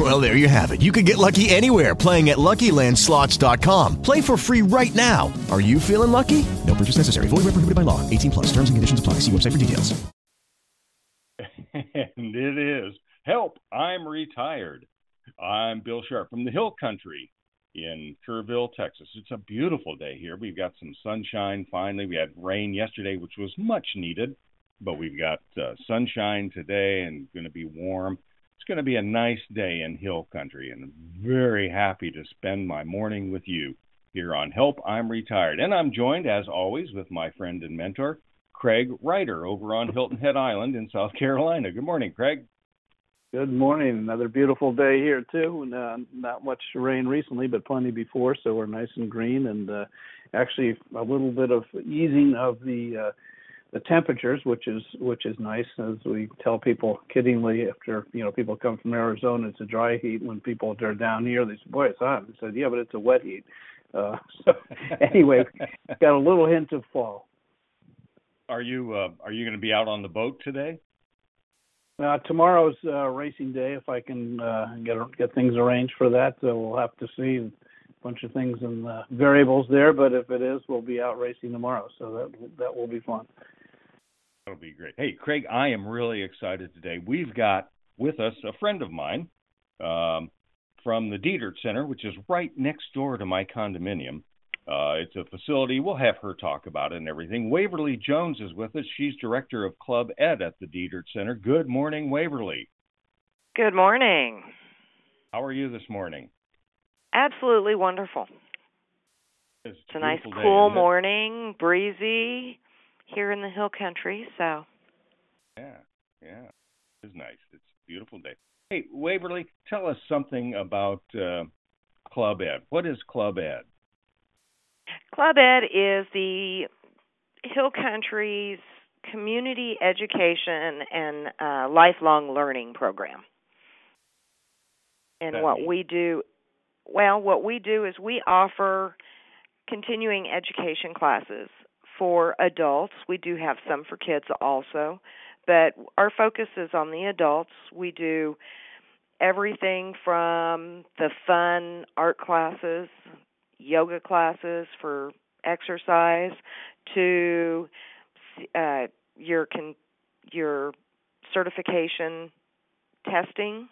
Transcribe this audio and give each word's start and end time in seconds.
Well, 0.00 0.18
there 0.18 0.34
you 0.34 0.48
have 0.48 0.70
it. 0.70 0.80
You 0.80 0.92
can 0.92 1.04
get 1.04 1.18
lucky 1.18 1.50
anywhere 1.50 1.94
playing 1.94 2.30
at 2.30 2.38
LuckyLandSlots.com. 2.38 4.00
Play 4.00 4.22
for 4.22 4.38
free 4.38 4.62
right 4.62 4.94
now. 4.94 5.30
Are 5.50 5.60
you 5.60 5.78
feeling 5.78 6.10
lucky? 6.10 6.46
No 6.66 6.74
purchase 6.74 6.96
necessary. 6.96 7.28
Void 7.28 7.44
where 7.44 7.52
prohibited 7.52 7.74
by 7.74 7.82
law. 7.82 8.08
18 8.08 8.30
plus. 8.30 8.46
Terms 8.46 8.70
and 8.70 8.78
conditions 8.78 8.98
apply. 8.98 9.14
See 9.20 9.30
website 9.30 9.52
for 9.52 9.58
details. 9.58 10.00
and 11.74 12.34
it 12.34 12.56
is 12.56 12.94
help. 13.24 13.58
I'm 13.70 14.08
retired. 14.08 14.86
I'm 15.38 15.80
Bill 15.80 16.02
Sharp 16.08 16.30
from 16.30 16.46
the 16.46 16.50
Hill 16.50 16.74
Country 16.80 17.30
in 17.74 18.16
Kerrville, 18.26 18.72
Texas. 18.72 19.08
It's 19.14 19.30
a 19.30 19.36
beautiful 19.36 19.96
day 19.96 20.16
here. 20.18 20.38
We've 20.38 20.56
got 20.56 20.72
some 20.80 20.94
sunshine 21.02 21.66
finally. 21.70 22.06
We 22.06 22.16
had 22.16 22.30
rain 22.36 22.72
yesterday, 22.72 23.16
which 23.16 23.34
was 23.36 23.52
much 23.58 23.86
needed, 23.96 24.34
but 24.80 24.94
we've 24.94 25.18
got 25.18 25.40
uh, 25.60 25.74
sunshine 25.86 26.50
today 26.54 27.02
and 27.02 27.28
going 27.34 27.44
to 27.44 27.50
be 27.50 27.66
warm. 27.66 28.18
Going 28.70 28.76
to 28.76 28.84
be 28.84 28.94
a 28.94 29.02
nice 29.02 29.40
day 29.52 29.82
in 29.84 29.98
Hill 29.98 30.28
Country, 30.32 30.70
and 30.70 30.84
I'm 30.84 30.92
very 31.20 31.68
happy 31.68 32.12
to 32.12 32.22
spend 32.30 32.68
my 32.68 32.84
morning 32.84 33.32
with 33.32 33.42
you 33.46 33.74
here 34.12 34.32
on 34.32 34.52
Help 34.52 34.78
I'm 34.86 35.10
Retired. 35.10 35.58
And 35.58 35.74
I'm 35.74 35.92
joined, 35.92 36.28
as 36.28 36.46
always, 36.46 36.86
with 36.94 37.10
my 37.10 37.32
friend 37.32 37.64
and 37.64 37.76
mentor, 37.76 38.20
Craig 38.52 38.92
Ryder, 39.02 39.44
over 39.44 39.74
on 39.74 39.92
Hilton 39.92 40.18
Head 40.18 40.36
Island 40.36 40.76
in 40.76 40.88
South 40.92 41.10
Carolina. 41.18 41.72
Good 41.72 41.82
morning, 41.82 42.12
Craig. 42.14 42.44
Good 43.32 43.52
morning. 43.52 43.98
Another 43.98 44.28
beautiful 44.28 44.72
day 44.72 44.98
here 44.98 45.24
too. 45.32 45.68
Uh, 45.74 45.96
not 46.14 46.44
much 46.44 46.62
rain 46.76 47.08
recently, 47.08 47.48
but 47.48 47.64
plenty 47.64 47.90
before, 47.90 48.36
so 48.44 48.54
we're 48.54 48.66
nice 48.66 48.90
and 48.94 49.10
green. 49.10 49.48
And 49.48 49.68
uh, 49.68 49.86
actually, 50.32 50.76
a 50.94 51.02
little 51.02 51.32
bit 51.32 51.50
of 51.50 51.64
easing 51.74 52.36
of 52.38 52.60
the 52.60 53.08
uh, 53.08 53.12
the 53.72 53.80
temperatures, 53.80 54.40
which 54.44 54.66
is 54.66 54.82
which 54.98 55.26
is 55.26 55.36
nice. 55.38 55.66
As 55.78 55.96
we 56.04 56.28
tell 56.42 56.58
people 56.58 57.00
kiddingly, 57.14 57.68
after 57.68 58.06
you 58.12 58.24
know 58.24 58.32
people 58.32 58.56
come 58.56 58.78
from 58.78 58.94
Arizona, 58.94 59.48
it's 59.48 59.60
a 59.60 59.64
dry 59.64 59.98
heat. 59.98 60.22
When 60.22 60.40
people 60.40 60.74
are 60.82 60.94
down 60.94 61.24
here, 61.24 61.44
they 61.44 61.54
say, 61.54 61.70
"Boy, 61.70 61.86
it's 61.86 61.98
hot." 61.98 62.24
I 62.24 62.40
said, 62.40 62.56
"Yeah, 62.56 62.68
but 62.68 62.78
it's 62.78 62.94
a 62.94 62.98
wet 62.98 63.22
heat." 63.22 63.44
Uh, 63.94 64.16
so 64.44 64.52
anyway, 65.00 65.44
got 66.00 66.16
a 66.16 66.18
little 66.18 66.46
hint 66.46 66.72
of 66.72 66.82
fall. 66.92 67.28
Are 68.48 68.62
you 68.62 68.94
uh, 68.94 69.10
are 69.22 69.32
you 69.32 69.44
going 69.44 69.56
to 69.56 69.60
be 69.60 69.72
out 69.72 69.86
on 69.86 70.02
the 70.02 70.08
boat 70.08 70.40
today? 70.42 70.80
Uh, 72.02 72.18
tomorrow's 72.26 72.76
uh, 72.84 73.06
racing 73.06 73.52
day. 73.52 73.74
If 73.74 73.88
I 73.88 74.00
can 74.00 74.40
uh, 74.40 74.76
get 74.84 74.96
get 75.16 75.34
things 75.34 75.54
arranged 75.56 75.92
for 75.96 76.10
that, 76.10 76.36
so 76.40 76.58
we'll 76.58 76.78
have 76.78 76.96
to 76.96 77.06
see 77.16 77.36
a 77.46 77.50
bunch 78.02 78.24
of 78.24 78.32
things 78.32 78.58
and 78.62 78.88
uh, 78.88 79.02
variables 79.12 79.66
there. 79.70 79.92
But 79.92 80.12
if 80.12 80.28
it 80.30 80.42
is, 80.42 80.60
we'll 80.68 80.82
be 80.82 81.00
out 81.00 81.20
racing 81.20 81.52
tomorrow, 81.52 81.86
so 82.00 82.12
that 82.14 82.56
that 82.58 82.74
will 82.74 82.88
be 82.88 82.98
fun. 83.00 83.26
That'll 84.46 84.60
be 84.60 84.72
great. 84.72 84.94
Hey, 84.96 85.12
Craig, 85.12 85.44
I 85.50 85.68
am 85.68 85.86
really 85.86 86.22
excited 86.22 86.74
today. 86.74 86.98
We've 87.04 87.32
got 87.34 87.68
with 87.98 88.18
us 88.18 88.34
a 88.44 88.52
friend 88.58 88.82
of 88.82 88.90
mine 88.90 89.28
um, 89.80 90.30
from 90.82 91.10
the 91.10 91.18
Dietert 91.18 91.54
Center, 91.62 91.86
which 91.86 92.04
is 92.04 92.14
right 92.28 92.50
next 92.56 92.84
door 92.94 93.18
to 93.18 93.26
my 93.26 93.44
condominium. 93.44 94.22
Uh, 94.66 94.94
it's 94.94 95.14
a 95.16 95.24
facility. 95.24 95.80
We'll 95.80 95.96
have 95.96 96.16
her 96.22 96.34
talk 96.34 96.66
about 96.66 96.92
it 96.92 96.96
and 96.96 97.08
everything. 97.08 97.50
Waverly 97.50 97.96
Jones 97.96 98.38
is 98.40 98.52
with 98.54 98.74
us. 98.76 98.84
She's 98.96 99.14
director 99.20 99.64
of 99.64 99.78
Club 99.78 100.08
Ed 100.18 100.42
at 100.42 100.54
the 100.60 100.66
Dietert 100.66 101.04
Center. 101.12 101.34
Good 101.34 101.68
morning, 101.68 102.10
Waverly. 102.10 102.68
Good 103.56 103.74
morning. 103.74 104.42
How 105.32 105.42
are 105.42 105.52
you 105.52 105.70
this 105.70 105.82
morning? 105.88 106.30
Absolutely 107.12 107.74
wonderful. 107.74 108.26
It's, 109.64 109.76
It's 109.76 109.96
a 109.96 109.98
nice, 109.98 110.20
beautiful 110.22 110.42
day, 110.42 110.46
cool 110.46 110.70
morning, 110.70 111.54
breezy 111.58 112.58
here 113.14 113.32
in 113.32 113.42
the 113.42 113.48
hill 113.48 113.70
country. 113.76 114.26
So, 114.38 114.64
Yeah, 115.56 115.76
yeah, 116.22 116.48
it's 117.02 117.14
nice. 117.14 117.38
It's 117.52 117.62
a 117.62 117.86
beautiful 117.86 118.18
day. 118.18 118.34
Hey, 118.70 118.84
Waverly, 118.92 119.46
tell 119.68 119.86
us 119.86 119.96
something 120.08 120.54
about 120.54 121.02
uh, 121.14 121.44
Club 122.12 122.40
Ed. 122.40 122.62
What 122.70 122.86
is 122.86 122.96
Club 123.08 123.38
Ed? 123.38 123.62
Club 125.14 125.36
Ed 125.38 125.64
is 125.64 126.06
the 126.12 126.64
hill 127.44 127.70
country's 127.70 128.58
community 129.10 129.76
education 129.80 130.80
and 130.92 131.26
uh, 131.40 131.68
lifelong 131.72 132.34
learning 132.34 132.74
program. 132.74 133.20
And 135.20 135.42
what 135.42 135.66
we 135.66 135.82
do, 135.82 136.22
well, 136.86 137.20
what 137.20 137.44
we 137.44 137.58
do 137.58 137.84
is 137.84 137.94
we 137.98 138.22
offer 138.26 138.96
continuing 139.68 140.26
education 140.28 140.94
classes 140.94 141.48
for 142.00 142.34
adults. 142.40 142.94
We 143.08 143.18
do 143.18 143.36
have 143.36 143.58
some 143.68 143.84
for 143.86 143.98
kids 143.98 144.24
also, 144.40 145.02
but 145.46 145.74
our 145.98 146.10
focus 146.16 146.48
is 146.56 146.70
on 146.72 146.90
the 146.90 147.04
adults. 147.04 147.50
We 147.74 147.90
do 147.92 148.38
everything 149.20 149.92
from 150.02 150.86
the 150.98 151.10
fun 151.26 151.84
art 151.98 152.16
classes, 152.16 152.88
yoga 153.58 154.00
classes 154.00 154.66
for 154.80 155.12
exercise, 155.44 156.32
to 156.94 157.68
uh, 158.54 158.86
your 159.16 159.46
con- 159.46 159.74
your 160.32 160.72
certification 161.34 162.30
testing, 163.04 163.68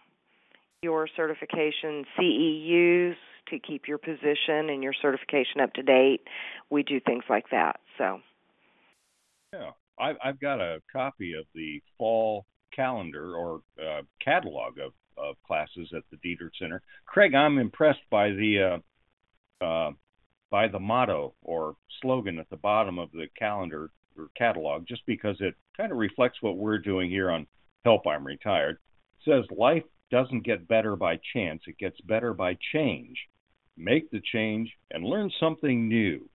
your 0.82 1.08
certification 1.16 2.04
CEUs 2.18 3.14
to 3.48 3.58
keep 3.58 3.88
your 3.88 3.96
position 3.96 4.68
and 4.68 4.82
your 4.82 4.92
certification 5.00 5.62
up 5.62 5.72
to 5.72 5.82
date. 5.82 6.20
We 6.68 6.82
do 6.82 7.00
things 7.00 7.24
like 7.30 7.46
that. 7.52 7.80
So, 7.98 8.20
Yeah, 9.52 9.70
I, 9.98 10.14
I've 10.24 10.40
got 10.40 10.60
a 10.60 10.80
copy 10.90 11.34
of 11.34 11.44
the 11.54 11.82
fall 11.98 12.46
calendar 12.74 13.34
or 13.34 13.62
uh, 13.82 14.02
catalog 14.24 14.78
of, 14.78 14.92
of 15.16 15.34
classes 15.44 15.92
at 15.94 16.04
the 16.10 16.16
Dietert 16.18 16.52
Center. 16.58 16.80
Craig, 17.06 17.34
I'm 17.34 17.58
impressed 17.58 18.08
by 18.08 18.30
the 18.30 18.80
uh, 19.60 19.64
uh, 19.64 19.90
by 20.50 20.68
the 20.68 20.78
motto 20.78 21.34
or 21.42 21.74
slogan 22.00 22.38
at 22.38 22.48
the 22.50 22.56
bottom 22.56 22.98
of 22.98 23.10
the 23.10 23.26
calendar 23.36 23.90
or 24.16 24.28
catalog, 24.36 24.86
just 24.86 25.04
because 25.04 25.36
it 25.40 25.54
kind 25.76 25.90
of 25.90 25.98
reflects 25.98 26.38
what 26.40 26.56
we're 26.56 26.78
doing 26.78 27.10
here 27.10 27.30
on 27.30 27.46
Help 27.84 28.06
I'm 28.06 28.24
Retired. 28.24 28.78
It 29.18 29.30
says 29.30 29.44
life 29.56 29.82
doesn't 30.10 30.44
get 30.44 30.68
better 30.68 30.94
by 30.94 31.18
chance; 31.32 31.62
it 31.66 31.78
gets 31.78 32.00
better 32.02 32.32
by 32.32 32.56
change. 32.72 33.18
Make 33.76 34.10
the 34.10 34.22
change 34.32 34.72
and 34.92 35.04
learn 35.04 35.30
something 35.40 35.88
new. 35.88 36.28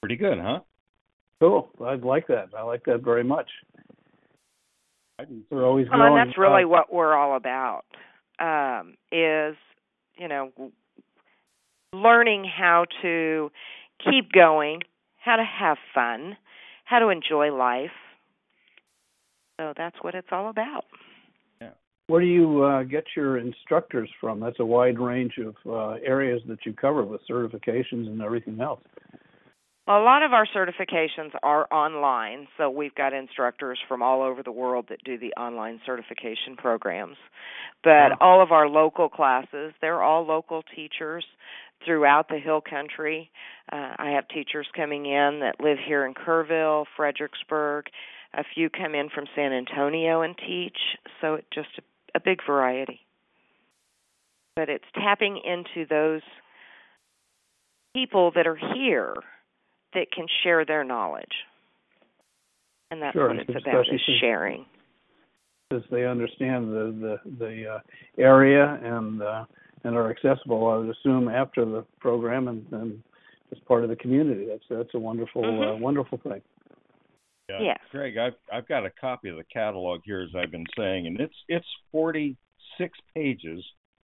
Pretty 0.00 0.16
good, 0.16 0.38
huh? 0.38 0.60
Cool. 1.40 1.70
I 1.82 1.94
like 1.94 2.26
that. 2.26 2.50
I 2.56 2.62
like 2.62 2.84
that 2.84 3.02
very 3.02 3.24
much. 3.24 3.48
I 5.18 5.24
do. 5.24 5.40
We're 5.50 5.66
always 5.66 5.86
well, 5.88 5.98
growing. 5.98 6.20
and 6.20 6.28
that's 6.28 6.38
really 6.38 6.64
uh, 6.64 6.68
what 6.68 6.92
we're 6.92 7.14
all 7.14 7.36
about. 7.36 7.82
Um, 8.38 8.94
is 9.10 9.56
you 10.16 10.28
know 10.28 10.50
learning 11.92 12.44
how 12.44 12.84
to 13.02 13.50
keep 14.04 14.32
going, 14.32 14.80
how 15.16 15.36
to 15.36 15.44
have 15.44 15.78
fun, 15.94 16.36
how 16.84 16.98
to 16.98 17.08
enjoy 17.08 17.54
life. 17.54 17.90
So 19.58 19.72
that's 19.76 19.96
what 20.02 20.14
it's 20.14 20.28
all 20.32 20.48
about. 20.48 20.84
Yeah. 21.60 21.70
Where 22.06 22.20
do 22.20 22.26
you 22.26 22.64
uh, 22.64 22.82
get 22.84 23.04
your 23.16 23.38
instructors 23.38 24.08
from? 24.20 24.40
That's 24.40 24.58
a 24.60 24.64
wide 24.64 24.98
range 24.98 25.34
of 25.38 25.54
uh, 25.66 25.98
areas 26.04 26.40
that 26.48 26.64
you 26.64 26.72
cover 26.72 27.04
with 27.04 27.20
certifications 27.30 28.06
and 28.06 28.22
everything 28.22 28.60
else. 28.60 28.80
A 29.90 29.98
lot 29.98 30.22
of 30.22 30.32
our 30.32 30.46
certifications 30.46 31.32
are 31.42 31.66
online, 31.72 32.46
so 32.56 32.70
we've 32.70 32.94
got 32.94 33.12
instructors 33.12 33.76
from 33.88 34.02
all 34.02 34.22
over 34.22 34.40
the 34.40 34.52
world 34.52 34.86
that 34.88 35.02
do 35.02 35.18
the 35.18 35.32
online 35.32 35.80
certification 35.84 36.56
programs. 36.56 37.16
But 37.82 38.12
Wow. 38.12 38.18
all 38.20 38.40
of 38.40 38.52
our 38.52 38.68
local 38.68 39.08
classes, 39.08 39.74
they're 39.80 40.00
all 40.00 40.24
local 40.24 40.62
teachers 40.62 41.26
throughout 41.84 42.28
the 42.28 42.38
Hill 42.38 42.60
Country. 42.60 43.32
Uh, 43.72 43.96
I 43.98 44.10
have 44.10 44.28
teachers 44.28 44.68
coming 44.76 45.06
in 45.06 45.40
that 45.40 45.58
live 45.58 45.80
here 45.80 46.06
in 46.06 46.14
Kerrville, 46.14 46.86
Fredericksburg. 46.94 47.90
A 48.34 48.44
few 48.44 48.70
come 48.70 48.94
in 48.94 49.08
from 49.10 49.26
San 49.34 49.52
Antonio 49.52 50.22
and 50.22 50.38
teach, 50.38 50.78
so 51.20 51.34
it 51.34 51.46
just 51.50 51.78
a, 51.78 51.82
a 52.14 52.20
big 52.20 52.46
variety. 52.46 53.00
But 54.54 54.68
it's 54.68 54.84
tapping 54.94 55.38
into 55.38 55.84
those 55.84 56.22
people 57.92 58.30
that 58.36 58.46
are 58.46 58.54
here 58.72 59.14
that 59.94 60.10
can 60.12 60.26
share 60.42 60.64
their 60.64 60.84
knowledge. 60.84 61.32
And 62.90 63.00
that's 63.02 63.14
Sure, 63.14 63.28
what 63.28 63.36
it's 63.38 63.50
about 63.50 63.86
is 63.88 64.00
since, 64.06 64.18
sharing. 64.20 64.66
As 65.72 65.82
they 65.90 66.04
understand 66.04 66.72
the 66.72 67.18
the 67.24 67.36
the 67.38 67.74
uh, 67.74 67.78
area 68.18 68.80
and 68.82 69.22
uh, 69.22 69.44
and 69.84 69.96
are 69.96 70.10
accessible, 70.10 70.66
I 70.68 70.76
would 70.76 70.90
assume 70.90 71.28
after 71.28 71.64
the 71.64 71.84
program 72.00 72.48
and, 72.48 72.66
and 72.72 73.02
as 73.52 73.58
part 73.60 73.84
of 73.84 73.90
the 73.90 73.96
community. 73.96 74.46
That's 74.46 74.64
that's 74.68 74.94
a 74.94 74.98
wonderful 74.98 75.44
uh, 75.44 75.46
Mhm. 75.76 75.80
wonderful 75.80 76.18
thing. 76.18 76.42
Yeah, 77.48 77.60
Yes. 77.62 77.78
Craig, 77.90 78.16
I've 78.18 78.34
I've 78.52 78.66
got 78.66 78.84
a 78.84 78.90
copy 78.90 79.28
of 79.28 79.36
the 79.36 79.44
catalog 79.44 80.00
here, 80.04 80.20
as 80.22 80.34
I've 80.34 80.50
been 80.50 80.66
saying, 80.76 81.06
and 81.06 81.20
it's 81.20 81.34
it's 81.48 81.66
46 81.92 82.98
pages 83.14 83.64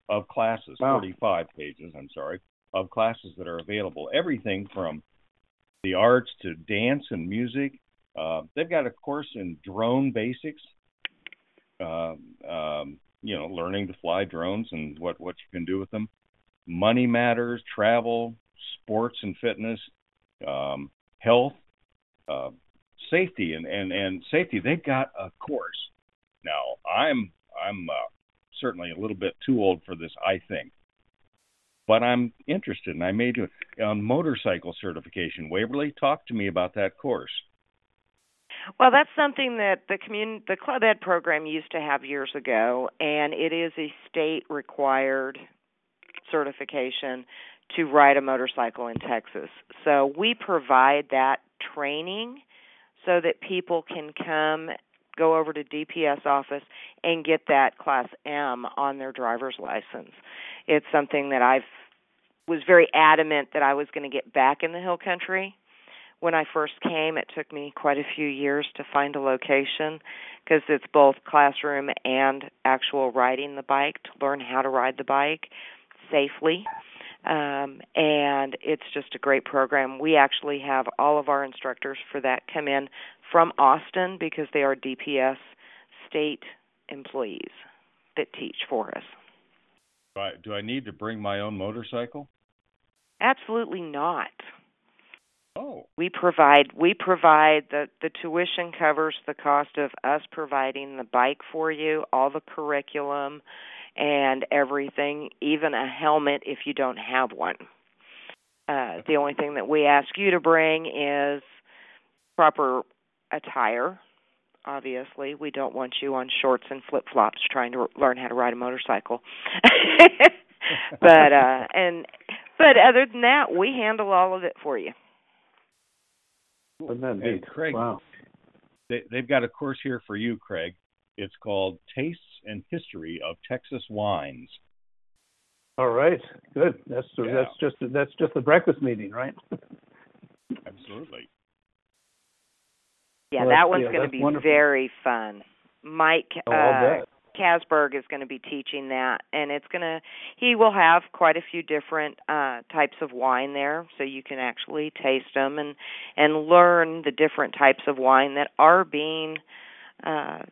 of 0.10 0.28
classes, 0.28 0.78
Wow. 0.82 1.00
45 1.00 1.48
pages, 1.58 1.94
I'm 1.98 2.10
sorry, 2.14 2.40
of 2.74 2.90
classes 2.90 3.34
that 3.38 3.48
are 3.48 3.60
available. 3.60 4.10
Everything 4.14 4.68
from 4.74 5.02
the 5.84 5.94
arts 5.94 6.32
to 6.42 6.56
dance 6.56 7.04
and 7.12 7.28
music. 7.28 7.80
Uh, 8.18 8.42
they've 8.56 8.70
got 8.70 8.88
a 8.88 8.92
course 8.92 9.28
in 9.36 9.58
drone 9.64 10.12
basics. 10.12 10.62
Uh, 11.80 12.16
um, 12.50 12.98
you 13.22 13.36
know, 13.36 13.48
learning 13.48 13.88
to 13.88 13.94
fly 14.02 14.24
drones 14.24 14.68
and 14.72 14.98
what 15.00 15.20
what 15.20 15.36
you 15.36 15.58
can 15.58 15.66
do 15.66 15.80
with 15.80 15.90
them. 15.92 16.08
Money 16.66 17.08
matters, 17.08 17.62
travel, 17.74 18.36
sports 18.82 19.18
and 19.24 19.36
fitness, 19.42 19.80
um, 20.48 20.90
health. 21.20 21.54
Uh, 22.28 22.52
safety 23.10 23.54
and, 23.54 23.66
and, 23.66 23.92
and 23.92 24.24
safety 24.32 24.60
they've 24.60 24.84
got 24.84 25.12
a 25.20 25.30
course 25.40 25.90
now 26.44 26.76
i'm 26.90 27.32
i'm 27.64 27.88
uh, 27.90 28.10
certainly 28.60 28.92
a 28.92 29.00
little 29.00 29.16
bit 29.16 29.36
too 29.46 29.62
old 29.62 29.82
for 29.86 29.96
this 29.96 30.12
i 30.26 30.40
think 30.48 30.72
but 31.88 32.04
i'm 32.04 32.32
interested 32.48 32.96
and 32.96 33.04
i 33.04 33.12
may 33.12 33.32
do 33.32 33.44
it 33.44 33.98
motorcycle 33.98 34.76
certification 34.80 35.50
waverly 35.50 35.94
talk 36.00 36.26
to 36.28 36.34
me 36.34 36.48
about 36.48 36.74
that 36.76 36.98
course 36.98 37.32
Well, 38.80 38.92
that's 38.92 39.10
something 39.16 39.58
that 39.58 39.84
the 39.90 39.98
commun 39.98 40.42
the 40.48 40.56
Club 40.56 40.84
Ed 40.84 41.02
program 41.02 41.46
used 41.46 41.72
to 41.72 41.82
have 41.82 42.06
years 42.06 42.32
ago, 42.34 42.90
and 43.00 43.34
it 43.34 43.52
is 43.52 43.74
a 43.78 43.92
state 44.10 44.44
required 44.50 45.38
certification 46.32 47.26
to 47.76 47.86
ride 47.86 48.18
a 48.18 48.22
motorcycle 48.22 48.88
in 48.88 48.98
Texas. 48.98 49.50
So 49.84 50.14
we 50.18 50.34
provide 50.34 51.08
that 51.12 51.38
training 51.74 52.42
so 53.06 53.20
that 53.22 53.42
people 53.42 53.84
can 53.84 54.12
come 54.14 54.70
go 55.16 55.38
over 55.38 55.54
to 55.54 55.64
DPS 55.64 56.26
office 56.26 56.64
and 57.04 57.24
get 57.24 57.42
that 57.48 57.78
class 57.78 58.08
M 58.26 58.66
on 58.78 58.98
their 58.98 59.12
driver's 59.12 59.56
license. 59.60 60.12
It's 60.68 60.86
something 60.92 61.30
that 61.30 61.42
I've 61.42 61.64
was 62.46 62.60
very 62.68 62.90
adamant 62.94 63.50
that 63.54 63.64
I 63.64 63.74
was 63.74 63.88
going 63.94 64.10
to 64.10 64.14
get 64.14 64.34
back 64.34 64.64
in 64.64 64.74
the 64.74 64.80
hill 64.80 64.98
country 64.98 65.56
when 66.24 66.34
I 66.34 66.46
first 66.54 66.80
came, 66.82 67.18
it 67.18 67.28
took 67.36 67.52
me 67.52 67.74
quite 67.76 67.98
a 67.98 68.06
few 68.16 68.26
years 68.26 68.66
to 68.78 68.86
find 68.94 69.14
a 69.18 69.20
location 69.20 70.00
because 70.42 70.62
it's 70.70 70.86
both 70.94 71.16
classroom 71.28 71.90
and 72.06 72.46
actual 72.64 73.12
riding 73.12 73.58
the 73.58 73.62
bike 73.62 73.98
to 74.04 74.26
learn 74.26 74.40
how 74.40 74.62
to 74.62 74.70
ride 74.70 74.96
the 74.98 75.04
bike 75.04 75.50
safely. 76.10 76.64
Um, 77.26 77.82
and 77.98 78.56
it's 78.62 78.84
just 78.94 79.16
a 79.16 79.20
great 79.20 79.44
program. 79.44 80.00
We 80.00 80.16
actually 80.16 80.60
have 80.66 80.86
all 80.98 81.20
of 81.20 81.28
our 81.28 81.44
instructors 81.44 81.98
for 82.10 82.22
that 82.22 82.44
come 82.54 82.70
in 82.70 82.88
from 83.30 83.52
Austin 83.58 84.16
because 84.18 84.48
they 84.54 84.64
are 84.64 84.78
DPS 84.78 85.36
state 86.08 86.44
employees 86.88 87.52
that 88.16 88.28
teach 88.40 88.60
for 88.70 88.98
us. 88.98 89.04
Do 90.16 90.22
I, 90.22 90.32
do 90.44 90.54
I 90.54 90.62
need 90.62 90.86
to 90.86 90.94
bring 90.94 91.20
my 91.20 91.40
own 91.40 91.58
motorcycle? 91.58 92.30
Absolutely 93.22 93.82
not. 93.82 94.32
oh. 95.56 95.86
We 95.98 96.10
provide 96.10 96.74
we 96.76 96.94
provide 96.94 97.66
the 97.72 97.88
the 98.02 98.10
tuition 98.22 98.72
covers 98.78 99.16
the 99.26 99.34
cost 99.34 99.78
of 99.78 99.92
us 100.04 100.22
providing 100.32 100.98
the 100.98 101.04
bike 101.04 101.40
for 101.52 101.72
you 101.72 102.04
all 102.12 102.30
the 102.30 102.42
curriculum 102.42 103.42
and 103.96 104.46
everything 104.52 105.30
even 105.42 105.74
a 105.74 105.88
helmet 105.88 106.42
if 106.46 106.60
you 106.66 106.74
don't 106.74 106.98
have 106.98 107.32
one. 107.32 107.56
Uh 108.68 109.02
the 109.08 109.16
only 109.16 109.34
thing 109.36 109.54
that 109.56 109.68
we 109.70 109.86
ask 109.86 110.10
you 110.18 110.32
to 110.32 110.40
bring 110.40 110.86
is 110.86 111.42
proper 112.36 112.82
attire 113.32 114.00
obviously 114.66 115.36
we 115.36 115.52
don't 115.52 115.76
want 115.76 115.96
you 116.02 116.16
on 116.16 116.30
shorts 116.42 116.64
and 116.70 116.82
flip 116.90 117.04
flops 117.12 117.40
trying 117.52 117.72
to 117.72 117.88
learn 118.00 118.18
how 118.18 118.28
to 118.28 118.34
ride 118.34 118.54
a 118.54 118.56
motorcycle 118.56 119.22
but 121.02 121.34
uh 121.34 121.68
and 121.74 122.06
but 122.58 122.78
other 122.78 123.06
than 123.12 123.22
that 123.22 123.54
we 123.56 123.70
handle 123.70 124.12
all 124.12 124.36
of 124.36 124.44
it 124.44 124.54
for 124.62 124.78
you 124.78 124.92
Wouldn't 126.80 127.02
that 127.02 127.12
And 127.12 127.22
neat? 127.22 127.46
Craig, 127.46 127.74
Wow. 127.76 128.00
they, 128.90 129.04
they've 129.12 129.28
got 129.28 129.44
a 129.44 129.48
course 129.48 129.80
here 129.84 130.02
for 130.08 130.16
you 130.16 130.38
craig 130.38 130.76
it's 131.18 131.34
called 131.42 131.78
tastes 131.96 132.22
and 132.46 132.64
history 132.70 133.22
of 133.26 133.36
texas 133.48 133.84
wines 133.90 134.50
All 135.78 135.90
right. 135.90 136.22
Good. 136.54 136.76
That's 136.88 137.08
Yeah. 137.18 137.34
that's 137.34 137.58
just 137.60 137.76
that's 137.94 138.12
just 138.20 138.34
the 138.36 138.42
breakfast 138.42 138.82
meeting, 138.82 139.12
right? 139.12 139.34
absolutely 140.68 141.30
Yeah, 143.34 143.42
Well, 143.46 143.50
that 143.50 143.70
one's 143.70 143.84
yeah, 143.86 143.92
going 143.92 144.06
to 144.06 144.12
be 144.12 144.22
wonderful. 144.22 144.50
very 144.50 144.92
fun. 145.04 145.44
Mike 145.84 146.32
Oh, 146.48 146.52
uh. 146.52 147.06
Casberg 147.38 147.96
is 147.96 148.04
going 148.12 148.20
to 148.20 148.28
be 148.28 148.38
teaching 148.38 148.90
that 148.90 149.22
and 149.34 149.50
it's 149.50 149.66
going 149.72 149.82
to 149.82 150.02
he 150.38 150.54
will 150.54 150.72
have 150.72 151.02
quite 151.14 151.36
a 151.36 151.42
few 151.52 151.64
different 151.64 152.20
uh 152.30 152.62
types 152.72 152.98
of 153.02 153.12
wine 153.12 153.54
there 153.54 153.88
so 153.98 154.04
you 154.04 154.22
can 154.22 154.38
actually 154.38 154.92
taste 155.02 155.34
them 155.34 155.58
and 155.58 155.76
and 156.16 156.46
learn 156.48 157.02
the 157.04 157.10
different 157.12 157.56
types 157.58 157.82
of 157.88 157.98
wine 157.98 158.36
that 158.36 158.52
are 158.60 158.86
being 158.86 159.38
uh 160.06 160.44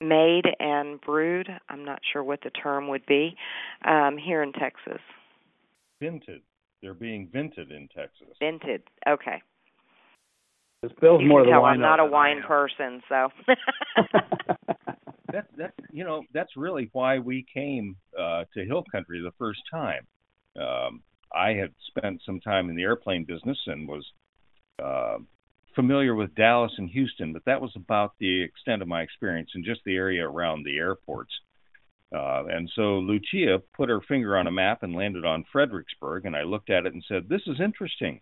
made 0.00 0.44
and 0.58 0.98
brewed. 1.00 1.48
I'm 1.68 1.84
not 1.84 2.00
sure 2.10 2.24
what 2.24 2.40
the 2.42 2.50
term 2.50 2.88
would 2.88 3.04
be 3.04 3.36
um 3.84 4.16
here 4.16 4.42
in 4.42 4.52
Texas. 4.54 5.00
vinted 6.02 6.40
they're 6.82 6.94
being 6.94 7.28
vinted 7.28 7.70
in 7.70 7.86
texas 7.94 8.34
Vinted. 8.40 8.80
Okay. 9.06 9.42
This 10.82 10.92
Bill's 11.00 11.22
you 11.22 11.28
more 11.28 11.40
can 11.40 11.46
the 11.46 11.52
tell 11.52 11.62
wine 11.62 11.74
I'm 11.74 11.80
not 11.80 12.00
a 12.00 12.04
wine 12.04 12.42
person, 12.46 13.02
so 13.08 13.28
that 15.32 15.46
that 15.56 15.74
you 15.90 16.04
know 16.04 16.22
that's 16.32 16.56
really 16.56 16.90
why 16.92 17.18
we 17.18 17.44
came 17.52 17.96
uh, 18.18 18.44
to 18.54 18.64
Hill 18.64 18.84
Country 18.90 19.20
the 19.20 19.32
first 19.38 19.60
time. 19.70 20.06
Um, 20.60 21.02
I 21.34 21.50
had 21.50 21.72
spent 21.88 22.22
some 22.24 22.40
time 22.40 22.70
in 22.70 22.76
the 22.76 22.82
airplane 22.82 23.24
business 23.24 23.58
and 23.66 23.88
was 23.88 24.04
uh, 24.82 25.18
familiar 25.74 26.14
with 26.14 26.34
Dallas 26.34 26.72
and 26.78 26.88
Houston, 26.90 27.32
but 27.32 27.44
that 27.44 27.60
was 27.60 27.72
about 27.76 28.12
the 28.18 28.42
extent 28.42 28.82
of 28.82 28.88
my 28.88 29.02
experience 29.02 29.50
in 29.54 29.64
just 29.64 29.80
the 29.84 29.96
area 29.96 30.26
around 30.26 30.64
the 30.64 30.78
airports. 30.78 31.32
Uh, 32.14 32.44
and 32.46 32.70
so 32.74 32.98
Lucia 32.98 33.60
put 33.76 33.88
her 33.88 34.00
finger 34.00 34.36
on 34.36 34.46
a 34.46 34.52
map 34.52 34.82
and 34.82 34.94
landed 34.94 35.24
on 35.24 35.44
Fredericksburg, 35.52 36.24
and 36.24 36.36
I 36.36 36.42
looked 36.42 36.70
at 36.70 36.86
it 36.86 36.94
and 36.94 37.04
said, 37.06 37.28
"This 37.28 37.42
is 37.46 37.60
interesting." 37.60 38.20